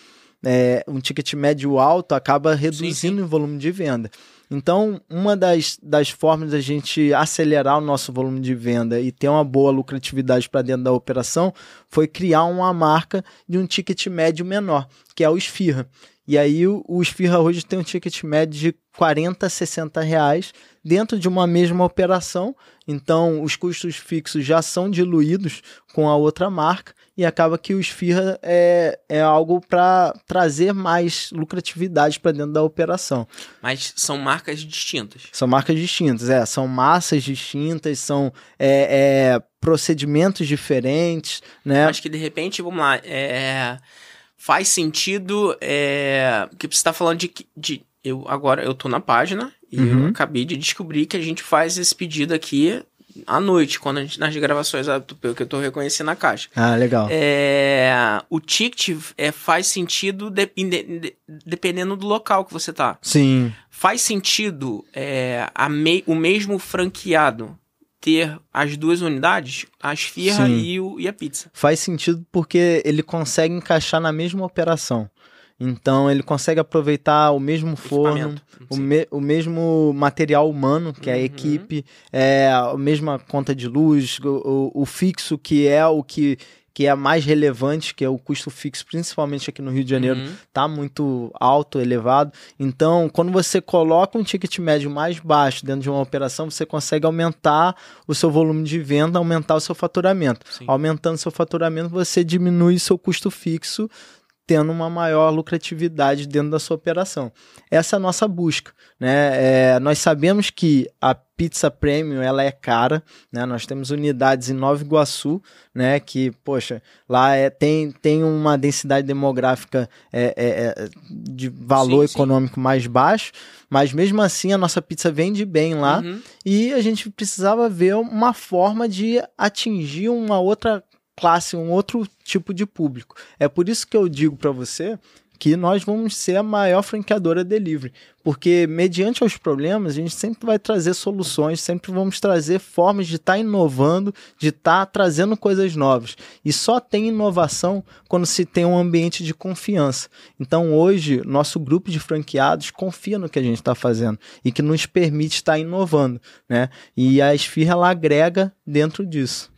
[0.44, 3.22] é, um ticket médio alto acaba reduzindo sim.
[3.22, 4.10] o volume de venda.
[4.50, 9.28] Então, uma das, das formas da gente acelerar o nosso volume de venda e ter
[9.28, 11.54] uma boa lucratividade para dentro da operação
[11.90, 15.88] foi criar uma marca de um ticket médio menor, que é o Esfirra.
[16.28, 21.18] E aí o, o esfirra hoje tem um ticket médio de 40, 60 reais dentro
[21.18, 22.56] de uma mesma operação.
[22.88, 25.62] Então, os custos fixos já são diluídos
[25.94, 31.32] com a outra marca e acaba que o esfirra é, é algo para trazer mais
[31.32, 33.28] lucratividade para dentro da operação.
[33.62, 35.24] Mas são marcas distintas.
[35.32, 36.46] São marcas distintas, é.
[36.46, 41.86] São massas distintas, são é, é, procedimentos diferentes, né?
[41.86, 43.78] Acho que de repente, vamos lá, é,
[44.38, 49.52] faz sentido é, que você está falando de, de eu agora eu tô na página
[49.72, 50.04] e uhum.
[50.04, 52.82] eu acabei de descobrir que a gente faz esse pedido aqui
[53.26, 56.50] à noite, quando a gente, nas gravações, ah, pelo que eu tô reconhecendo na caixa.
[56.56, 57.08] Ah, legal.
[57.10, 62.98] É, o ticket é, faz sentido de, de, dependendo do local que você tá.
[63.02, 63.54] Sim.
[63.70, 65.68] Faz sentido é, a
[66.06, 67.58] o mesmo franqueado
[68.06, 71.50] ter as duas unidades, a esfirra e, o, e a pizza.
[71.52, 75.10] Faz sentido porque ele consegue encaixar na mesma operação.
[75.60, 78.36] Então ele consegue aproveitar o mesmo forno,
[78.70, 81.24] o, me, o mesmo material humano, que é a uhum.
[81.24, 86.38] equipe, é, a mesma conta de luz, o, o, o fixo, que é o que
[86.76, 90.20] que é mais relevante, que é o custo fixo, principalmente aqui no Rio de Janeiro,
[90.20, 90.34] uhum.
[90.52, 92.34] tá muito alto, elevado.
[92.60, 97.06] Então, quando você coloca um ticket médio mais baixo dentro de uma operação, você consegue
[97.06, 97.74] aumentar
[98.06, 100.46] o seu volume de venda, aumentar o seu faturamento.
[100.52, 100.66] Sim.
[100.68, 103.90] Aumentando seu faturamento, você diminui seu custo fixo
[104.48, 107.32] tendo uma maior lucratividade dentro da sua operação.
[107.70, 108.72] Essa é a nossa busca.
[109.00, 109.74] Né?
[109.74, 113.46] É, nós sabemos que a pizza premium ela é cara, né?
[113.46, 115.42] Nós temos unidades em Nova Iguaçu,
[115.74, 116.00] né?
[116.00, 122.14] Que, poxa, lá é, tem, tem uma densidade demográfica é, é, é de valor sim,
[122.14, 122.62] econômico sim.
[122.62, 123.34] mais baixo,
[123.70, 126.22] mas mesmo assim a nossa pizza vende bem lá uhum.
[126.46, 130.82] e a gente precisava ver uma forma de atingir uma outra
[131.16, 133.16] classe, um outro tipo de público.
[133.40, 135.00] É por isso que eu digo para você
[135.38, 137.94] que nós vamos ser a maior franqueadora delivery,
[138.26, 143.18] porque mediante os problemas a gente sempre vai trazer soluções, sempre vamos trazer formas de
[143.18, 146.18] estar tá inovando, de estar tá trazendo coisas novas.
[146.44, 150.10] E só tem inovação quando se tem um ambiente de confiança.
[150.40, 154.64] Então hoje nosso grupo de franqueados confia no que a gente está fazendo e que
[154.64, 156.20] nos permite estar tá inovando,
[156.50, 156.70] né?
[156.98, 159.52] E a Esfirra ela agrega dentro disso.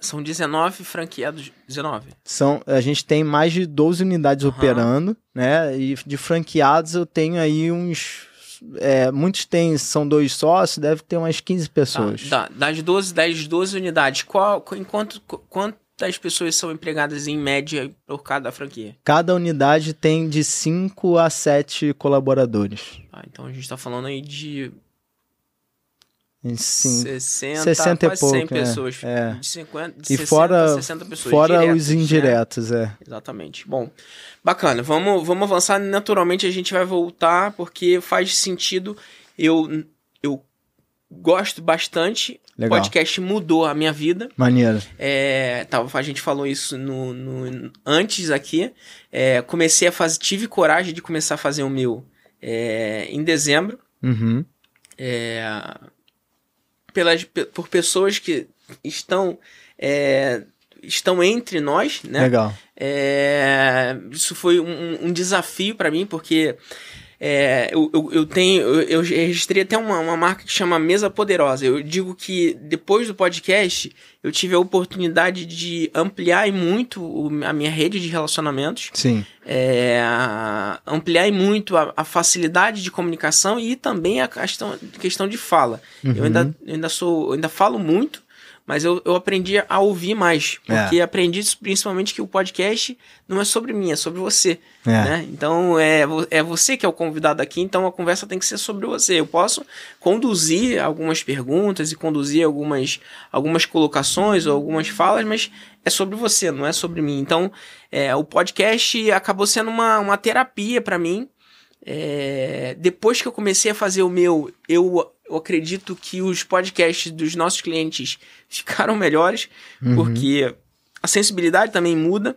[0.00, 2.08] São 19 franqueados, 19?
[2.24, 4.50] São, a gente tem mais de 12 unidades uhum.
[4.50, 5.78] operando, né?
[5.78, 8.26] E de franqueados eu tenho aí uns
[8.78, 12.28] é, muitos têm, são dois sócios, deve ter umas 15 pessoas.
[12.28, 18.20] Tá, das 12, das 12 unidades, qual, enquanto, quantas pessoas são empregadas em média por
[18.24, 18.96] cada franquia?
[19.04, 23.00] Cada unidade tem de 5 a 7 colaboradores.
[23.12, 24.72] Ah, então a gente está falando aí de
[26.56, 27.02] Sim.
[27.02, 29.00] 60, 60 e pouco, 100 pessoas.
[29.02, 29.32] É.
[29.32, 31.30] De 50, de e 60 fora, 60 pessoas.
[31.30, 31.94] Fora diretas, os né?
[31.94, 32.96] indiretos, né?
[33.00, 33.04] é.
[33.04, 33.68] Exatamente.
[33.68, 33.90] Bom,
[34.48, 34.82] bacana.
[34.82, 35.78] Vamos, vamos avançar.
[35.78, 38.96] Naturalmente a gente vai voltar porque faz sentido.
[39.38, 39.84] Eu,
[40.22, 40.42] eu
[41.10, 42.40] gosto bastante.
[42.56, 42.78] Legal.
[42.78, 44.30] O podcast mudou a minha vida.
[44.36, 44.82] Maneiro.
[44.98, 48.72] É, tá, a gente falou isso no, no antes aqui.
[49.12, 50.18] É, comecei a fazer.
[50.18, 52.04] Tive coragem de começar a fazer o meu
[52.40, 53.78] é, em dezembro.
[54.02, 54.44] Uhum.
[54.96, 55.44] É,
[56.94, 57.22] pelas,
[57.52, 58.48] por pessoas que
[58.82, 59.38] estão
[59.78, 60.42] é,
[60.82, 62.22] estão entre nós, né?
[62.22, 62.54] Legal.
[62.76, 66.56] É, isso foi um, um desafio para mim, porque
[67.20, 68.62] é, eu, eu, eu, tenho.
[68.62, 71.66] Eu, eu registrei até uma, uma marca que chama Mesa Poderosa.
[71.66, 77.70] Eu digo que depois do podcast eu tive a oportunidade de ampliar muito a minha
[77.70, 78.90] rede de relacionamentos.
[78.94, 79.26] Sim.
[79.44, 80.00] É,
[80.86, 85.82] ampliar muito a, a, facilidade de comunicação e também a questão, questão de fala.
[86.04, 86.12] Uhum.
[86.14, 87.28] Eu, ainda, eu ainda sou.
[87.28, 88.22] Eu ainda falo muito
[88.68, 90.58] mas eu, eu aprendi a ouvir mais.
[90.58, 91.00] Porque é.
[91.00, 94.58] aprendi principalmente que o podcast não é sobre mim, é sobre você.
[94.84, 94.90] É.
[94.90, 95.26] Né?
[95.32, 98.58] Então é, é você que é o convidado aqui, então a conversa tem que ser
[98.58, 99.18] sobre você.
[99.18, 99.64] Eu posso
[99.98, 103.00] conduzir algumas perguntas e conduzir algumas,
[103.32, 105.50] algumas colocações ou algumas falas, mas
[105.82, 107.20] é sobre você, não é sobre mim.
[107.20, 107.50] Então
[107.90, 111.26] é, o podcast acabou sendo uma, uma terapia para mim.
[111.86, 117.12] É, depois que eu comecei a fazer o meu, eu eu acredito que os podcasts
[117.12, 118.18] dos nossos clientes
[118.48, 119.48] ficaram melhores,
[119.82, 119.94] uhum.
[119.94, 120.54] porque
[121.02, 122.36] a sensibilidade também muda.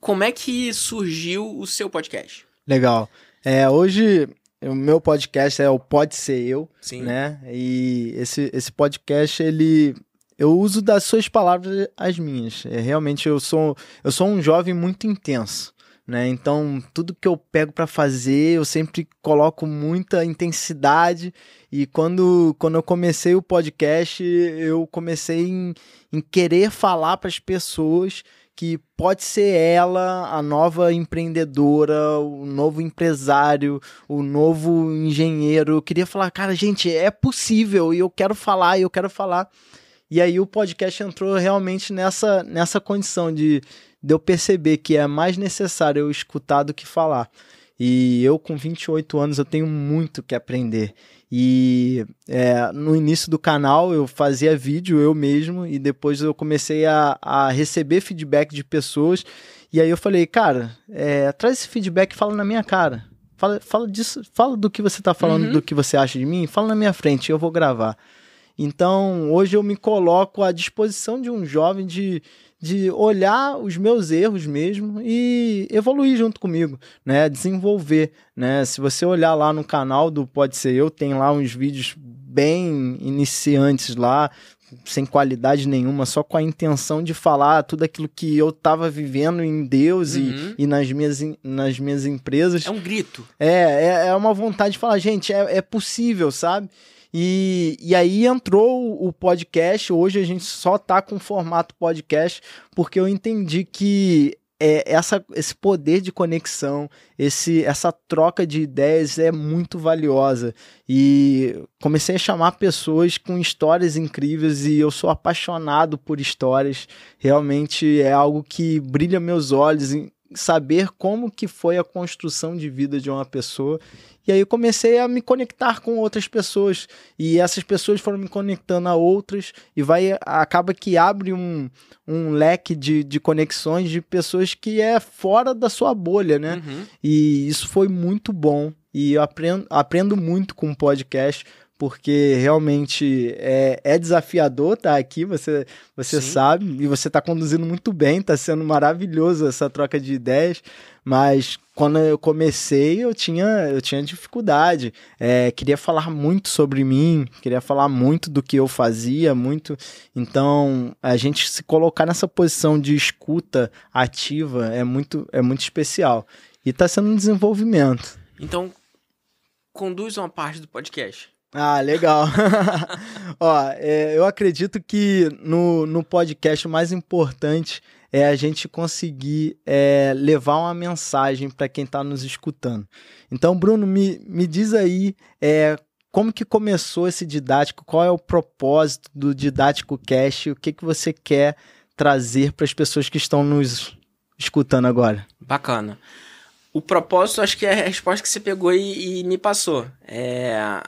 [0.00, 2.44] Como é que surgiu o seu podcast?
[2.66, 3.08] Legal.
[3.44, 4.28] É, hoje
[4.60, 7.02] o meu podcast é o Pode Ser Eu, Sim.
[7.02, 7.40] né?
[7.46, 9.94] E esse, esse podcast, ele...
[10.38, 12.64] Eu uso das suas palavras as minhas.
[12.66, 15.72] É, realmente, eu sou, eu sou um jovem muito intenso
[16.12, 16.28] né?
[16.28, 21.32] Então, tudo que eu pego para fazer, eu sempre coloco muita intensidade.
[21.72, 25.72] E quando, quando eu comecei o podcast, eu comecei em,
[26.12, 28.22] em querer falar para as pessoas
[28.54, 35.76] que pode ser ela a nova empreendedora, o novo empresário, o novo engenheiro.
[35.76, 39.48] Eu queria falar, cara, gente, é possível e eu quero falar, e eu quero falar.
[40.10, 43.62] E aí o podcast entrou realmente nessa, nessa condição de,
[44.02, 47.30] de eu perceber que é mais necessário eu escutar do que falar.
[47.78, 50.94] E eu, com 28 anos, eu tenho muito que aprender.
[51.30, 56.84] E é, no início do canal eu fazia vídeo eu mesmo, e depois eu comecei
[56.84, 59.24] a, a receber feedback de pessoas.
[59.72, 63.04] E aí eu falei, cara, é, traz esse feedback e fala na minha cara.
[63.34, 65.52] Fala, fala disso, fala do que você está falando, uhum.
[65.52, 67.96] do que você acha de mim, fala na minha frente, eu vou gravar.
[68.58, 72.22] Então, hoje eu me coloco à disposição de um jovem de,
[72.62, 77.28] de olhar os meus erros mesmo e evoluir junto comigo, né?
[77.28, 78.64] Desenvolver, né?
[78.64, 82.96] Se você olhar lá no canal do Pode Ser Eu, tem lá uns vídeos bem
[83.00, 84.30] iniciantes lá,
[84.84, 89.42] sem qualidade nenhuma, só com a intenção de falar tudo aquilo que eu estava vivendo
[89.42, 90.54] em Deus uhum.
[90.56, 92.64] e, e nas, minhas, nas minhas empresas.
[92.64, 93.26] É um grito.
[93.40, 96.70] É, é, é uma vontade de falar, gente, é, é possível, sabe?
[97.12, 99.92] E, e aí entrou o podcast.
[99.92, 102.40] Hoje a gente só tá com formato podcast
[102.74, 106.88] porque eu entendi que é, essa, esse poder de conexão,
[107.18, 110.54] esse, essa troca de ideias é muito valiosa.
[110.88, 116.86] E comecei a chamar pessoas com histórias incríveis e eu sou apaixonado por histórias.
[117.18, 122.70] Realmente é algo que brilha meus olhos em saber como que foi a construção de
[122.70, 123.80] vida de uma pessoa
[124.26, 126.86] e aí eu comecei a me conectar com outras pessoas.
[127.18, 129.52] E essas pessoas foram me conectando a outras.
[129.76, 131.68] E vai acaba que abre um,
[132.06, 136.62] um leque de, de conexões de pessoas que é fora da sua bolha, né?
[136.64, 136.84] Uhum.
[137.02, 138.72] E isso foi muito bom.
[138.94, 141.44] E eu aprendo, aprendo muito com o podcast
[141.82, 145.66] porque realmente é, é desafiador estar tá aqui, você,
[145.96, 150.62] você sabe, e você está conduzindo muito bem, está sendo maravilhoso essa troca de ideias,
[151.04, 157.26] mas quando eu comecei eu tinha, eu tinha dificuldade, é, queria falar muito sobre mim,
[157.40, 159.76] queria falar muito do que eu fazia, muito,
[160.14, 166.28] então a gente se colocar nessa posição de escuta ativa é muito, é muito especial,
[166.64, 168.20] e está sendo um desenvolvimento.
[168.38, 168.72] Então,
[169.72, 171.31] conduz uma parte do podcast.
[171.54, 172.26] Ah, legal.
[173.38, 179.58] Ó, é, eu acredito que no, no podcast o mais importante é a gente conseguir
[179.66, 182.86] é, levar uma mensagem para quem está nos escutando.
[183.30, 185.76] Então, Bruno, me, me diz aí é,
[186.10, 190.84] como que começou esse didático, qual é o propósito do Didático Cast, o que, que
[190.84, 191.56] você quer
[191.94, 193.96] trazer para as pessoas que estão nos
[194.38, 195.26] escutando agora?
[195.38, 195.98] Bacana.
[196.72, 199.86] O propósito, acho que é a resposta que você pegou e, e me passou.
[200.06, 200.82] É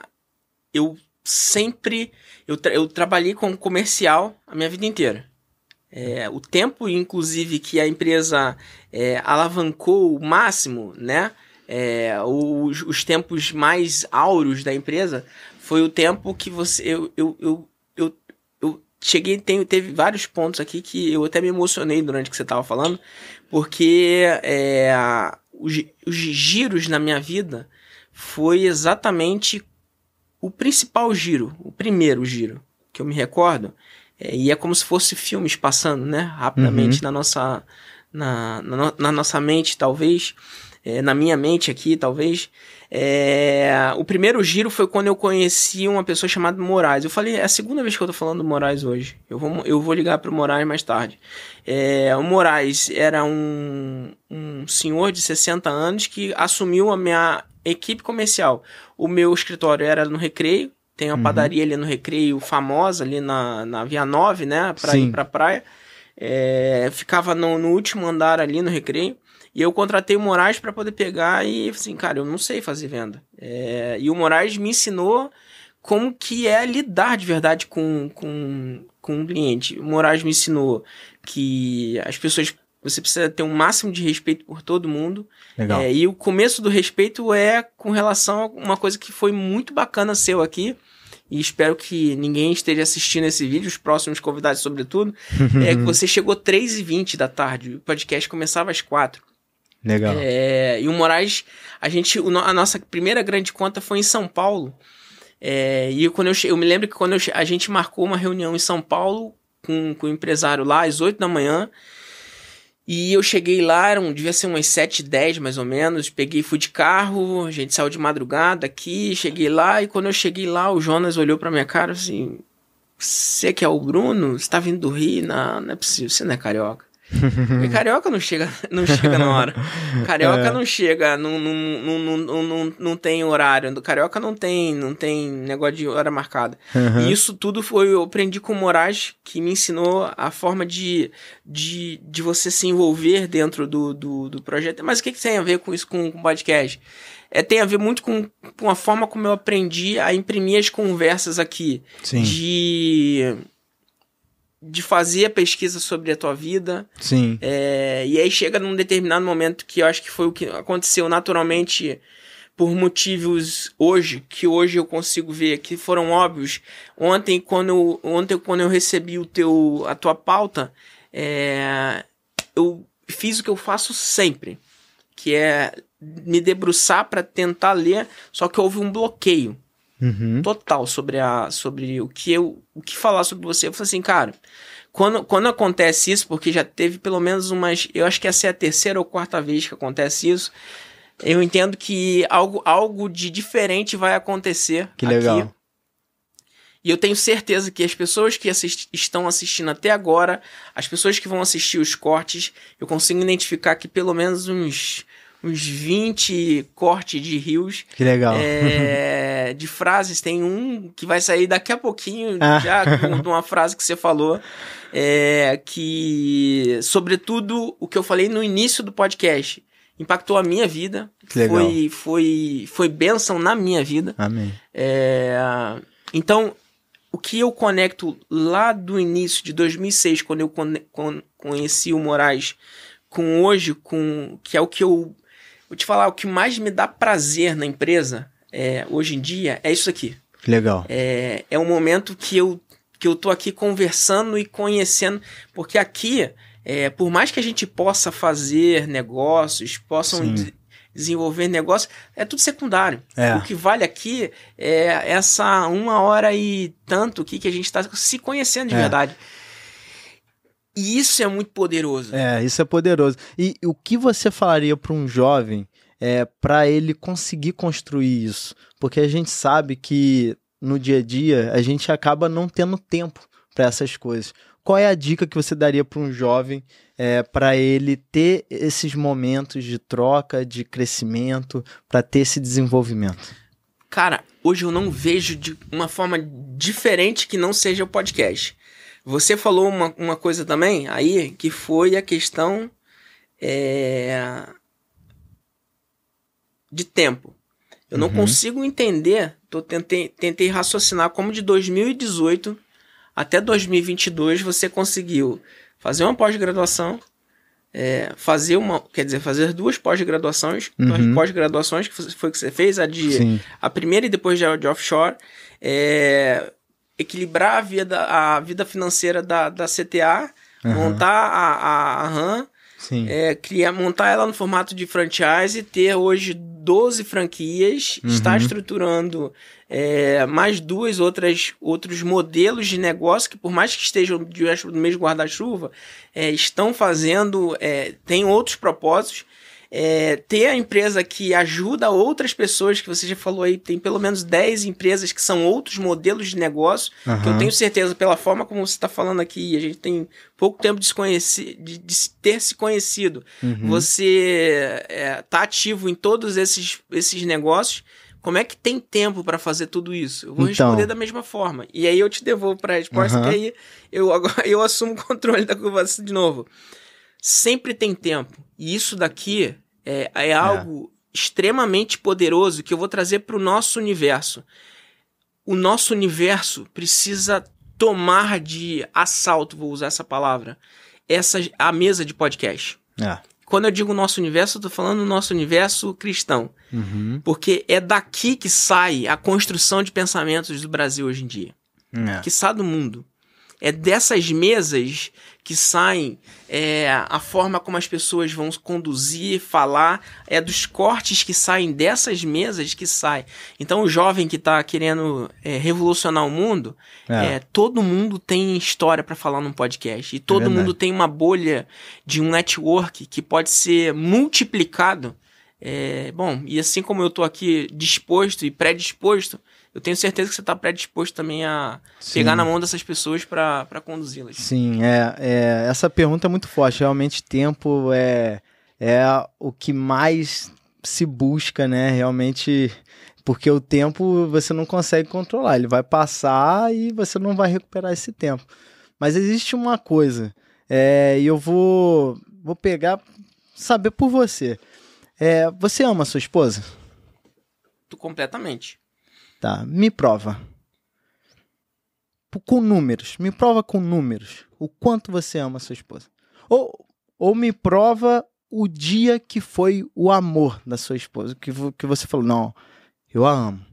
[0.75, 2.11] eu sempre.
[2.47, 5.25] Eu, tra eu trabalhei com comercial a minha vida inteira.
[5.91, 8.57] É, o tempo, inclusive, que a empresa
[8.91, 11.31] é, alavancou o máximo, né?
[11.67, 15.25] É, os, os, tempos mais áureos da empresa
[15.57, 16.83] foi o tempo que você.
[16.83, 18.17] Eu, eu, eu, eu,
[18.61, 22.43] eu cheguei, tenho, teve vários pontos aqui que eu até me emocionei durante que você
[22.43, 22.99] estava falando,
[23.49, 24.93] porque é,
[25.53, 25.73] os,
[26.05, 27.67] os giros na minha vida
[28.11, 29.63] foi exatamente
[30.45, 32.61] o principal giro, o primeiro giro
[32.93, 33.73] que eu me recordo,
[34.19, 37.03] é, e é como se fosse filmes passando, né, rapidamente uhum.
[37.03, 37.63] na nossa
[38.13, 40.35] na, na, na, nossa mente, talvez,
[40.85, 42.49] é, na minha mente aqui, talvez.
[42.89, 47.03] É, o primeiro giro foi quando eu conheci uma pessoa chamada Moraes.
[47.03, 49.17] Eu falei, é a segunda vez que eu tô falando do Moraes hoje.
[49.29, 51.19] Eu vou, eu vou ligar pro Moraes mais tarde.
[51.65, 58.03] É, o Moraes era um, um senhor de 60 anos que assumiu a minha equipe
[58.03, 58.63] comercial.
[58.97, 61.23] O meu escritório era no Recreio, tem uma uhum.
[61.23, 64.73] padaria ali no Recreio famosa, ali na, na Via 9, né?
[64.79, 65.07] Pra Sim.
[65.07, 65.63] ir pra praia.
[66.17, 69.17] É, ficava no, no, último andar ali no Recreio.
[69.53, 72.87] E eu contratei o Moraes para poder pegar e assim, cara, eu não sei fazer
[72.87, 73.21] venda.
[73.37, 75.31] É, e o Moraes me ensinou
[75.81, 79.79] como que é lidar de verdade com, com, com um cliente.
[79.79, 80.83] O Moraes me ensinou
[81.25, 82.55] que as pessoas
[82.89, 85.27] você precisa ter um máximo de respeito por todo mundo.
[85.57, 85.81] Legal.
[85.81, 89.73] É, e o começo do respeito é com relação a uma coisa que foi muito
[89.73, 90.75] bacana seu aqui.
[91.29, 95.15] E espero que ninguém esteja assistindo esse vídeo, os próximos convidados, sobretudo.
[95.65, 97.75] é que você chegou 3h20 da tarde.
[97.75, 99.23] O podcast começava às 4
[99.83, 100.15] Legal.
[100.17, 101.45] É, e o Moraes,
[101.79, 104.75] a gente, a nossa primeira grande conta foi em São Paulo.
[105.39, 108.55] É, e quando eu, eu me lembro que quando eu, a gente marcou uma reunião
[108.55, 111.69] em São Paulo com, com o empresário lá às 8 da manhã.
[112.87, 116.09] E eu cheguei lá, eram, devia ser umas 7, 10 mais ou menos.
[116.09, 119.81] Peguei, fui de carro, a gente saiu de madrugada aqui, cheguei lá.
[119.81, 122.39] E quando eu cheguei lá, o Jonas olhou pra minha cara assim:
[122.97, 124.37] Você que é o Bruno?
[124.37, 125.25] Você tá vindo do Rio?
[125.25, 126.85] Não, não é possível, você não é carioca.
[127.09, 129.55] Porque carioca não chega, não chega na hora.
[130.05, 130.51] Carioca é.
[130.51, 133.81] não chega, não, não, não, não, não, não tem horário.
[133.81, 136.57] Carioca não tem, não tem negócio de hora marcada.
[136.73, 137.01] Uhum.
[137.01, 141.11] E isso tudo foi, eu aprendi com o Moraes, que me ensinou a forma de,
[141.45, 144.83] de, de você se envolver dentro do, do, do projeto.
[144.83, 146.81] Mas o que, que tem a ver com isso com o podcast?
[147.29, 150.69] É, tem a ver muito com, com a forma como eu aprendi a imprimir as
[150.69, 151.83] conversas aqui.
[152.01, 152.21] Sim.
[152.21, 153.35] De
[154.61, 156.87] de fazer a pesquisa sobre a tua vida.
[156.99, 157.37] Sim.
[157.41, 161.07] É, e aí chega num determinado momento que eu acho que foi o que aconteceu
[161.07, 161.99] naturalmente
[162.55, 166.61] por motivos hoje, que hoje eu consigo ver que foram óbvios.
[166.97, 170.71] Ontem, quando eu, ontem, quando eu recebi o teu, a tua pauta,
[171.11, 172.05] é,
[172.55, 174.57] eu fiz o que eu faço sempre,
[175.15, 179.57] que é me debruçar para tentar ler, só que houve um bloqueio
[180.01, 180.41] uhum.
[180.41, 183.67] total sobre, a, sobre o que eu o que falar sobre você.
[183.67, 184.33] Eu falei assim, cara,
[184.91, 187.87] quando, quando acontece isso, porque já teve pelo menos umas.
[187.93, 190.51] Eu acho que essa é a terceira ou quarta vez que acontece isso.
[191.23, 194.89] Eu entendo que algo, algo de diferente vai acontecer.
[194.97, 195.39] Que legal.
[195.39, 195.55] Aqui.
[196.83, 200.39] E eu tenho certeza que as pessoas que assist estão assistindo até agora,
[200.75, 205.03] as pessoas que vão assistir os cortes, eu consigo identificar que pelo menos uns
[205.45, 207.85] uns 20 cortes de rios.
[207.95, 208.35] Que legal.
[208.35, 210.19] É, de frases.
[210.19, 212.59] Tem um que vai sair daqui a pouquinho, ah.
[212.59, 214.39] já de uma frase que você falou.
[214.91, 219.63] É, que, sobretudo, o que eu falei no início do podcast
[219.99, 221.11] impactou a minha vida.
[221.29, 221.57] Que legal.
[221.57, 224.15] Foi, foi, foi bênção na minha vida.
[224.17, 224.51] Amém.
[224.73, 225.37] É,
[226.11, 226.55] então,
[227.11, 230.51] o que eu conecto lá do início de 2006, quando eu
[231.37, 232.55] conheci o Moraes,
[233.09, 235.15] com hoje, com que é o que eu
[235.69, 239.59] Vou te falar, o que mais me dá prazer na empresa é, hoje em dia
[239.63, 240.15] é isso aqui.
[240.47, 240.85] Legal.
[240.87, 242.61] É, é um momento que eu,
[242.99, 245.21] que eu tô aqui conversando e conhecendo,
[245.53, 246.29] porque aqui,
[246.63, 250.33] é, por mais que a gente possa fazer negócios, possam
[250.95, 253.03] desenvolver negócios, é tudo secundário.
[253.17, 253.35] É.
[253.35, 257.83] O que vale aqui é essa uma hora e tanto aqui que a gente está
[257.83, 258.79] se conhecendo de é.
[258.79, 259.15] verdade.
[260.75, 262.13] E isso é muito poderoso.
[262.13, 263.17] É, isso é poderoso.
[263.37, 265.67] E o que você falaria para um jovem
[265.99, 268.53] é, para ele conseguir construir isso?
[268.79, 273.21] Porque a gente sabe que no dia a dia a gente acaba não tendo tempo
[273.53, 274.33] para essas coisas.
[274.63, 276.63] Qual é a dica que você daria para um jovem
[276.97, 283.35] é, para ele ter esses momentos de troca, de crescimento, para ter esse desenvolvimento?
[283.91, 286.17] Cara, hoje eu não vejo de uma forma
[286.57, 288.57] diferente que não seja o podcast.
[289.05, 292.69] Você falou uma, uma coisa também aí, que foi a questão
[293.39, 294.47] é,
[296.71, 297.35] de tempo.
[297.89, 298.15] Eu não uhum.
[298.15, 302.57] consigo entender, tô, tentei, tentei raciocinar como de 2018
[303.15, 305.39] até 2022 você conseguiu
[305.79, 306.99] fazer uma pós-graduação,
[307.71, 310.87] é, fazer uma, quer dizer, fazer duas pós-graduações, uhum.
[310.87, 313.39] duas pós-graduações que foi que você fez, a de Sim.
[313.61, 315.15] a primeira e depois de, de offshore,
[315.61, 316.51] é,
[316.97, 320.31] equilibrar a vida, a vida financeira da, da CTA,
[320.63, 320.73] uhum.
[320.73, 322.47] montar a, a, a RAM,
[323.07, 328.09] é, criar, montar ela no formato de franchise, ter hoje 12 franquias, uhum.
[328.09, 329.33] estar estruturando
[329.69, 334.77] é, mais duas outras outros modelos de negócio que por mais que estejam debaixo do
[334.77, 335.71] mesmo guarda-chuva,
[336.13, 339.25] é, estão fazendo, é, tem outros propósitos
[339.71, 343.99] é, ter a empresa que ajuda outras pessoas, que você já falou aí, tem pelo
[343.99, 347.21] menos 10 empresas que são outros modelos de negócio, uhum.
[347.21, 350.07] que eu tenho certeza, pela forma como você está falando aqui, a gente tem
[350.37, 350.87] pouco tempo de,
[351.21, 353.67] se de, de ter se conhecido, uhum.
[353.67, 357.83] você é, tá ativo em todos esses, esses negócios,
[358.25, 360.25] como é que tem tempo para fazer tudo isso?
[360.25, 360.69] Eu vou então...
[360.69, 361.67] responder da mesma forma.
[361.71, 363.23] E aí eu te devolvo para a resposta, uhum.
[363.23, 363.53] que aí
[363.91, 366.47] eu, agora, eu assumo o controle da conversa de novo.
[367.21, 368.35] Sempre tem tempo.
[368.57, 371.17] E isso daqui é, é algo é.
[371.17, 374.43] extremamente poderoso que eu vou trazer para o nosso universo.
[375.45, 377.43] O nosso universo precisa
[377.77, 380.57] tomar de assalto, vou usar essa palavra,
[381.07, 382.79] essa a mesa de podcast.
[382.99, 383.19] É.
[383.45, 386.49] Quando eu digo nosso universo, eu tô falando nosso universo cristão.
[386.73, 387.21] Uhum.
[387.23, 391.55] Porque é daqui que sai a construção de pensamentos do Brasil hoje em dia.
[391.93, 392.21] É.
[392.21, 393.05] Que sai do mundo.
[393.61, 395.11] É dessas mesas
[395.45, 396.17] que saem
[396.49, 402.23] é, a forma como as pessoas vão conduzir, falar, é dos cortes que saem dessas
[402.23, 403.27] mesas que sai.
[403.59, 406.75] Então o jovem que está querendo é, revolucionar o mundo,
[407.07, 407.35] é.
[407.35, 411.67] é todo mundo tem história para falar num podcast e todo mundo tem uma bolha
[412.03, 415.15] de um network que pode ser multiplicado.
[415.61, 419.39] É, bom, e assim como eu estou aqui disposto e predisposto,
[419.75, 422.13] eu tenho certeza que você está predisposto também a Sim.
[422.13, 424.37] pegar na mão dessas pessoas para conduzi-las.
[424.37, 426.79] Sim, é, é, essa pergunta é muito forte.
[426.79, 428.41] Realmente, tempo é,
[428.79, 429.03] é
[429.37, 430.49] o que mais
[430.81, 431.91] se busca, né?
[431.91, 432.71] Realmente,
[433.25, 437.91] porque o tempo você não consegue controlar, ele vai passar e você não vai recuperar
[437.91, 438.45] esse tempo.
[438.97, 440.33] Mas existe uma coisa,
[440.69, 443.01] é, e eu vou, vou pegar,
[443.53, 444.57] saber por você.
[445.19, 446.63] É, você ama a sua esposa?
[447.89, 448.79] Tu completamente.
[449.45, 450.41] Tá, me prova.
[452.45, 456.07] Com números, me prova com números o quanto você ama sua esposa.
[456.49, 456.83] Ou,
[457.19, 462.07] ou me prova o dia que foi o amor da sua esposa, que, que você
[462.07, 462.55] falou, não,
[463.13, 463.63] eu a amo.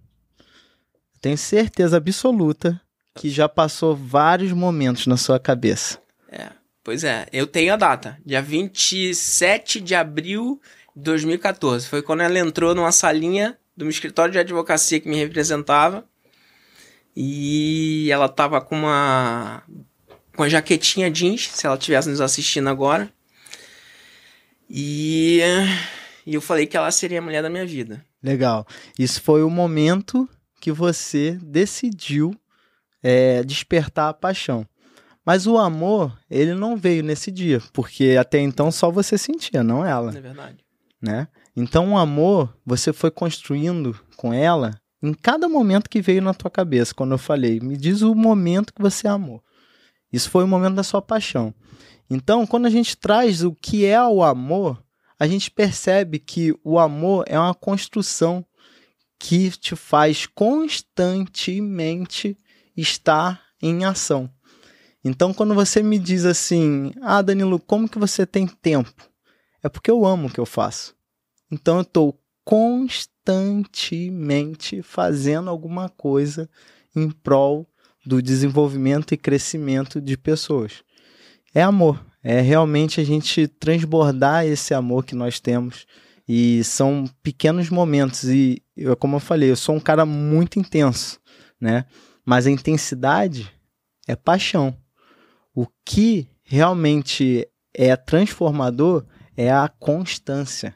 [1.23, 2.79] Tenho certeza absoluta
[3.15, 5.99] que já passou vários momentos na sua cabeça.
[6.29, 6.51] É,
[6.85, 10.61] pois é, eu tenho a data, dia 27 de abril
[10.95, 11.89] 2014.
[11.89, 16.05] Foi quando ela entrou numa salinha do meu escritório de advocacia que me representava.
[17.15, 19.63] E ela tava com uma
[20.35, 23.13] com a jaquetinha jeans, se ela estivesse nos assistindo agora.
[24.69, 25.41] E,
[26.25, 28.03] e eu falei que ela seria a mulher da minha vida.
[28.23, 28.67] Legal.
[28.99, 30.27] Isso foi o momento
[30.59, 32.35] que você decidiu
[33.03, 34.67] é, despertar a paixão.
[35.25, 39.85] Mas o amor, ele não veio nesse dia, porque até então só você sentia, não
[39.85, 40.17] ela.
[40.17, 40.65] É verdade
[41.03, 41.27] né?
[41.55, 46.51] Então o amor você foi construindo com ela em cada momento que veio na tua
[46.51, 49.43] cabeça, quando eu falei, me diz o momento que você amou.
[50.13, 51.53] Isso foi o momento da sua paixão.
[52.09, 54.81] Então, quando a gente traz o que é o amor,
[55.19, 58.45] a gente percebe que o amor é uma construção
[59.19, 62.39] que te faz constantemente
[62.77, 64.31] estar em ação.
[65.05, 69.11] Então, quando você me diz assim: "Ah, Danilo, como que você tem tempo?"
[69.63, 70.95] é porque eu amo o que eu faço.
[71.53, 76.49] Então eu estou constantemente fazendo alguma coisa
[76.97, 77.69] em prol
[78.07, 80.83] do desenvolvimento e crescimento de pessoas.
[81.55, 85.87] É amor, é realmente a gente transbordar esse amor que nós temos.
[86.27, 88.25] E são pequenos momentos.
[88.25, 91.21] E, eu, como eu falei, eu sou um cara muito intenso,
[91.61, 91.85] né?
[92.25, 93.53] Mas a intensidade
[94.09, 94.75] é paixão.
[95.55, 99.05] O que realmente é transformador
[99.37, 100.75] é a constância.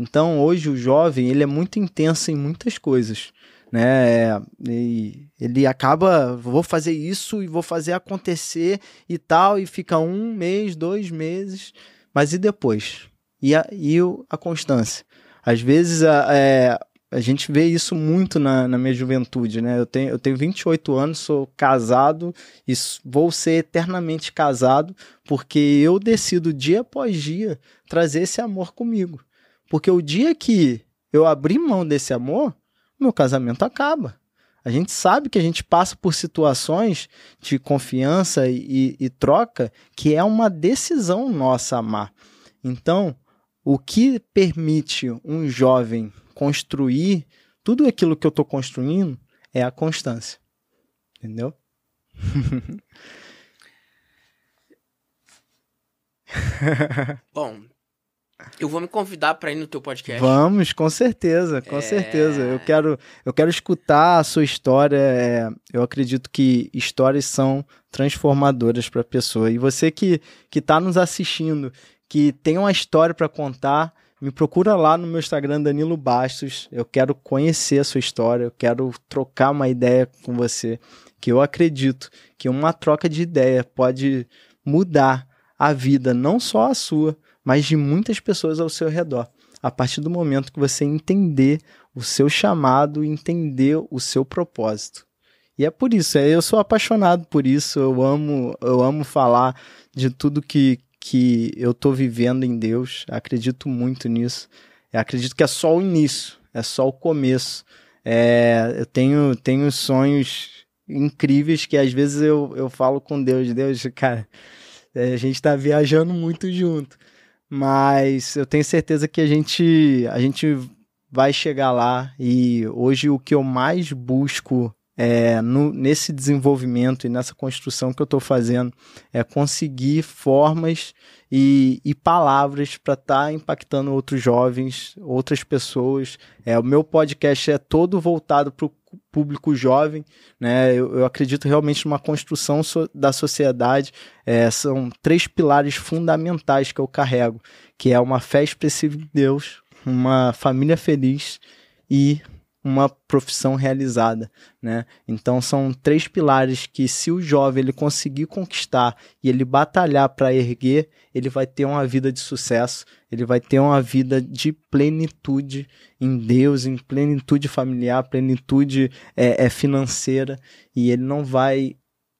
[0.00, 3.34] Então, hoje o jovem, ele é muito intenso em muitas coisas,
[3.70, 4.40] né?
[4.66, 10.32] E ele acaba, vou fazer isso e vou fazer acontecer e tal, e fica um
[10.32, 11.74] mês, dois meses,
[12.14, 13.10] mas e depois?
[13.42, 13.98] E a, e
[14.30, 15.04] a constância?
[15.44, 16.78] Às vezes, a, é,
[17.10, 19.78] a gente vê isso muito na, na, minha juventude, né?
[19.78, 22.34] Eu tenho, eu tenho 28 anos, sou casado
[22.66, 22.72] e
[23.04, 24.96] vou ser eternamente casado
[25.26, 29.20] porque eu decido dia após dia trazer esse amor comigo.
[29.70, 32.52] Porque o dia que eu abrir mão desse amor,
[32.98, 34.20] meu casamento acaba.
[34.64, 37.08] A gente sabe que a gente passa por situações
[37.40, 42.12] de confiança e, e troca que é uma decisão nossa amar.
[42.62, 43.16] Então,
[43.64, 47.24] o que permite um jovem construir
[47.62, 49.16] tudo aquilo que eu estou construindo
[49.54, 50.40] é a constância.
[51.16, 51.54] Entendeu?
[57.32, 57.60] Bom,
[58.58, 60.20] eu vou me convidar para ir no teu podcast.
[60.20, 61.80] Vamos, com certeza, com é...
[61.80, 62.40] certeza.
[62.40, 64.96] Eu quero, eu quero escutar a sua história.
[64.96, 69.50] É, eu acredito que histórias são transformadoras para a pessoa.
[69.50, 70.20] E você que
[70.50, 71.72] que está nos assistindo,
[72.08, 76.68] que tem uma história para contar, me procura lá no meu Instagram, Danilo Bastos.
[76.70, 80.78] Eu quero conhecer a sua história, eu quero trocar uma ideia com você,
[81.20, 84.26] que eu acredito que uma troca de ideia pode
[84.64, 85.26] mudar
[85.58, 89.28] a vida, não só a sua, mas de muitas pessoas ao seu redor.
[89.62, 91.60] A partir do momento que você entender
[91.94, 95.06] o seu chamado, entender o seu propósito.
[95.58, 99.54] E é por isso, é, eu sou apaixonado por isso, eu amo, eu amo falar
[99.94, 104.48] de tudo que, que eu estou vivendo em Deus, acredito muito nisso.
[104.90, 107.64] Eu acredito que é só o início, é só o começo.
[108.02, 113.86] É, eu tenho, tenho sonhos incríveis que às vezes eu, eu falo com Deus, Deus,
[113.94, 114.26] cara,
[114.94, 116.96] é, a gente está viajando muito junto,
[117.50, 120.56] mas eu tenho certeza que a gente, a gente
[121.10, 127.10] vai chegar lá e hoje o que eu mais busco é, no, nesse desenvolvimento e
[127.10, 128.70] nessa construção que eu estou fazendo
[129.12, 130.92] é conseguir formas
[131.32, 136.18] e, e palavras para estar tá impactando outros jovens, outras pessoas.
[136.44, 138.72] É, o meu podcast é todo voltado para o
[139.10, 140.04] público jovem,
[140.38, 140.74] né?
[140.74, 143.92] Eu, eu, acredito realmente numa construção so, da sociedade.
[144.24, 147.40] É, são três pilares fundamentais que eu carrego,
[147.76, 151.40] que é uma fé expressiva em Deus, uma família feliz
[151.90, 152.20] e
[152.62, 154.30] uma profissão realizada,
[154.60, 154.84] né?
[155.08, 160.34] Então são três pilares que se o jovem ele conseguir conquistar e ele batalhar para
[160.34, 165.66] erguer, ele vai ter uma vida de sucesso, ele vai ter uma vida de plenitude
[165.98, 170.38] em Deus, em plenitude familiar, plenitude é, é financeira
[170.76, 171.76] e ele não vai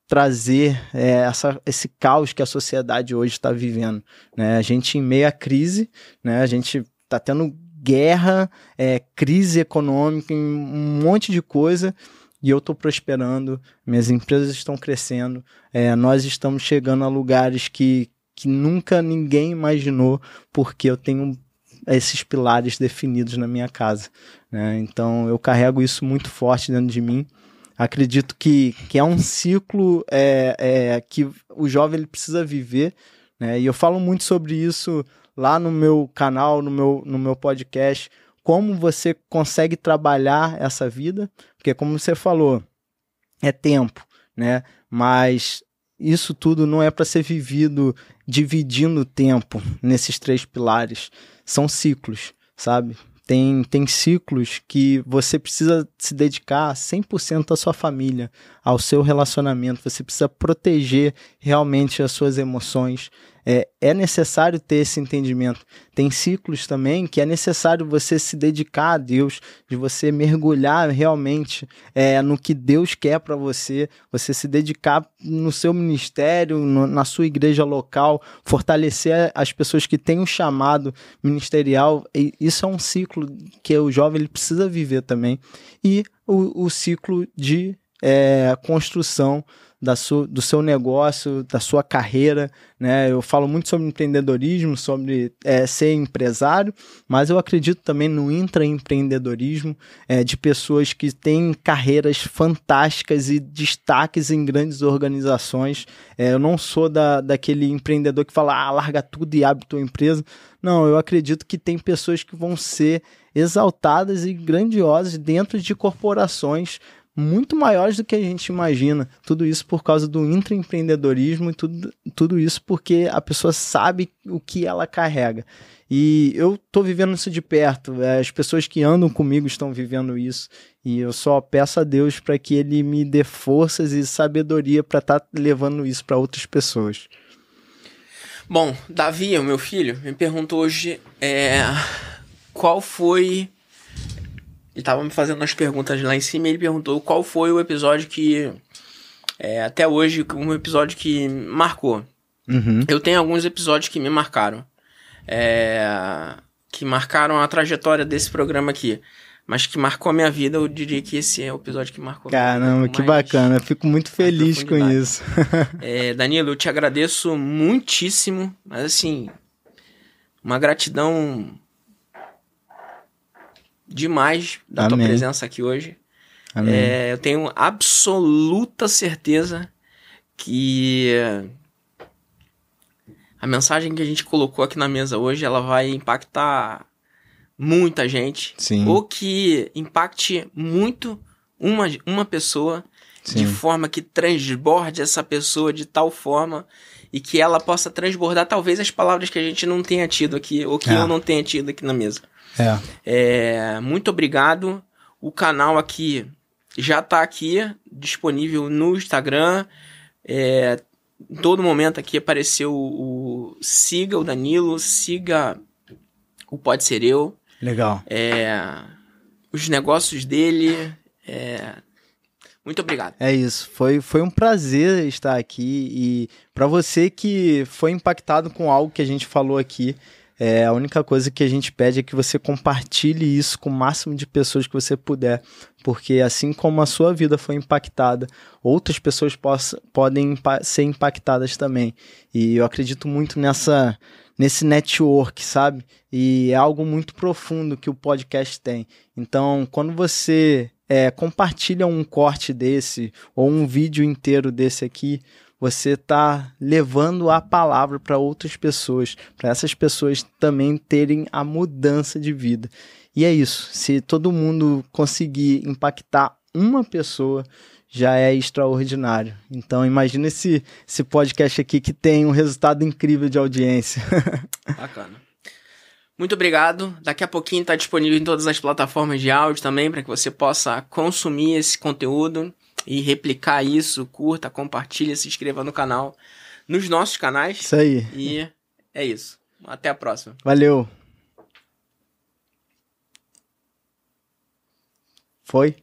[0.09, 4.03] trazer é, essa, esse caos que a sociedade hoje está vivendo.
[4.37, 4.57] Né?
[4.57, 5.89] A gente em meio à crise,
[6.25, 6.41] né?
[6.41, 11.95] a gente está tendo guerra, é, crise econômica, um monte de coisa,
[12.43, 18.11] e eu estou prosperando, minhas empresas estão crescendo, é, nós estamos chegando a lugares que,
[18.35, 20.21] que nunca ninguém imaginou,
[20.53, 21.39] porque eu tenho
[21.87, 24.09] esses pilares definidos na minha casa.
[24.51, 24.79] Né?
[24.79, 27.27] Então eu carrego isso muito forte dentro de mim
[27.81, 32.95] acredito que, que é um ciclo é, é, que o jovem ele precisa viver,
[33.39, 33.59] né?
[33.59, 35.03] E eu falo muito sobre isso
[35.41, 38.11] lá no meu canal, no meu, no meu podcast,
[38.43, 42.63] como você consegue trabalhar essa vida, porque como você falou,
[43.41, 44.07] é tempo,
[44.37, 44.63] né?
[44.91, 45.63] Mas
[45.99, 47.97] isso tudo não é para ser vivido
[48.29, 51.11] dividindo o tempo nesses três pilares,
[51.43, 52.95] são ciclos, sabe?
[53.27, 58.31] Tem, tem ciclos que você precisa se dedicar 100% à sua família,
[58.63, 59.89] ao seu relacionamento.
[59.89, 63.09] Você precisa proteger realmente as suas emoções,
[63.45, 65.61] é, é necessário ter esse entendimento.
[65.95, 71.69] Tem ciclos também que é necessário você se dedicar a Deus, de você mergulhar realmente
[71.95, 77.05] é, no que Deus quer para você, você se dedicar no seu ministério, no, na
[77.05, 82.05] sua igreja local, fortalecer as pessoas que têm um chamado ministerial.
[82.15, 83.27] E isso é um ciclo
[83.63, 85.39] que o jovem ele precisa viver também.
[85.83, 89.45] E o, o ciclo de é, construção
[89.81, 89.95] da
[90.29, 92.51] do seu negócio, da sua carreira.
[92.79, 93.11] Né?
[93.11, 96.75] Eu falo muito sobre empreendedorismo, sobre é, ser empresário,
[97.09, 99.77] mas eu acredito também no intraempreendedorismo
[100.07, 105.87] é, de pessoas que têm carreiras fantásticas e destaques em grandes organizações.
[106.19, 109.81] É, eu não sou da, daquele empreendedor que fala, ah, larga tudo e abre tua
[109.81, 110.23] empresa.
[110.63, 113.03] Não, eu acredito que tem pessoas que vão ser
[113.35, 116.79] exaltadas e grandiosas dentro de corporações
[117.21, 119.09] muito maiores do que a gente imagina.
[119.25, 124.41] Tudo isso por causa do intraempreendedorismo e tudo, tudo isso porque a pessoa sabe o
[124.41, 125.45] que ela carrega.
[125.91, 127.97] E eu estou vivendo isso de perto.
[128.21, 130.49] As pessoas que andam comigo estão vivendo isso.
[130.85, 135.01] E eu só peço a Deus para que Ele me dê forças e sabedoria para
[135.01, 137.09] estar tá levando isso para outras pessoas.
[138.49, 141.63] Bom, Davi, o meu filho, me perguntou hoje é,
[142.53, 143.49] qual foi
[144.75, 147.61] ele tava me fazendo umas perguntas lá em cima e ele perguntou qual foi o
[147.61, 148.53] episódio que.
[149.39, 152.05] É, até hoje, um episódio que marcou.
[152.49, 152.85] Uhum.
[152.89, 154.65] Eu tenho alguns episódios que me marcaram.
[155.27, 156.35] É,
[156.71, 159.01] que marcaram a trajetória desse programa aqui.
[159.47, 162.31] Mas que marcou a minha vida, eu diria que esse é o episódio que marcou.
[162.31, 163.59] Caramba, que bacana.
[163.59, 165.23] Fico muito feliz com isso.
[165.83, 168.55] é, Danilo, eu te agradeço muitíssimo.
[168.65, 169.29] Mas assim,
[170.45, 171.59] uma gratidão
[173.91, 174.99] demais da Amém.
[174.99, 175.97] tua presença aqui hoje.
[176.55, 179.69] É, eu tenho absoluta certeza
[180.37, 181.15] que
[183.41, 186.87] a mensagem que a gente colocou aqui na mesa hoje ela vai impactar
[187.57, 188.55] muita gente.
[188.57, 188.87] Sim.
[188.87, 191.21] Ou que impacte muito
[191.59, 192.85] uma, uma pessoa
[193.23, 193.45] Sim.
[193.45, 196.67] de forma que transborde essa pessoa de tal forma
[197.13, 200.65] e que ela possa transbordar talvez as palavras que a gente não tenha tido aqui
[200.65, 200.97] ou que é.
[200.97, 202.21] eu não tenha tido aqui na mesa.
[202.59, 202.79] É.
[203.05, 203.81] é.
[203.81, 204.83] Muito obrigado.
[205.21, 206.27] O canal aqui
[206.77, 209.67] já está aqui disponível no Instagram.
[210.25, 210.81] É,
[211.29, 215.59] em todo momento aqui apareceu o, o, siga o Danilo, siga
[216.51, 217.37] o Pode Ser Eu.
[217.61, 218.03] Legal.
[218.07, 218.79] É,
[219.53, 220.93] os negócios dele.
[221.27, 221.75] É,
[222.65, 223.15] muito obrigado.
[223.19, 223.69] É isso.
[223.73, 225.89] Foi, foi um prazer estar aqui.
[225.93, 229.97] E para você que foi impactado com algo que a gente falou aqui,
[230.43, 233.73] é, a única coisa que a gente pede é que você compartilhe isso com o
[233.73, 235.43] máximo de pessoas que você puder,
[235.85, 238.27] porque assim como a sua vida foi impactada,
[238.63, 241.95] outras pessoas possa, podem ser impactadas também.
[242.33, 243.99] E eu acredito muito nessa
[244.39, 245.85] nesse network, sabe?
[246.11, 248.87] E é algo muito profundo que o podcast tem.
[249.15, 255.21] Então, quando você é, compartilha um corte desse ou um vídeo inteiro desse aqui,
[255.61, 262.19] você está levando a palavra para outras pessoas, para essas pessoas também terem a mudança
[262.19, 262.69] de vida.
[263.15, 263.69] E é isso.
[263.73, 267.45] Se todo mundo conseguir impactar uma pessoa,
[267.89, 269.35] já é extraordinário.
[269.51, 274.03] Então imagina esse, esse podcast aqui que tem um resultado incrível de audiência.
[274.77, 275.21] Bacana.
[276.17, 276.97] Muito obrigado.
[277.03, 280.31] Daqui a pouquinho está disponível em todas as plataformas de áudio também para que você
[280.31, 282.55] possa consumir esse conteúdo
[282.87, 284.07] e replicar isso.
[284.07, 286.17] Curta, compartilha, se inscreva no canal,
[286.67, 287.61] nos nossos canais.
[287.61, 288.07] Isso aí.
[288.15, 288.49] E
[288.95, 289.39] é isso.
[289.65, 290.37] Até a próxima.
[290.45, 290.89] Valeu.
[295.45, 295.77] Foi?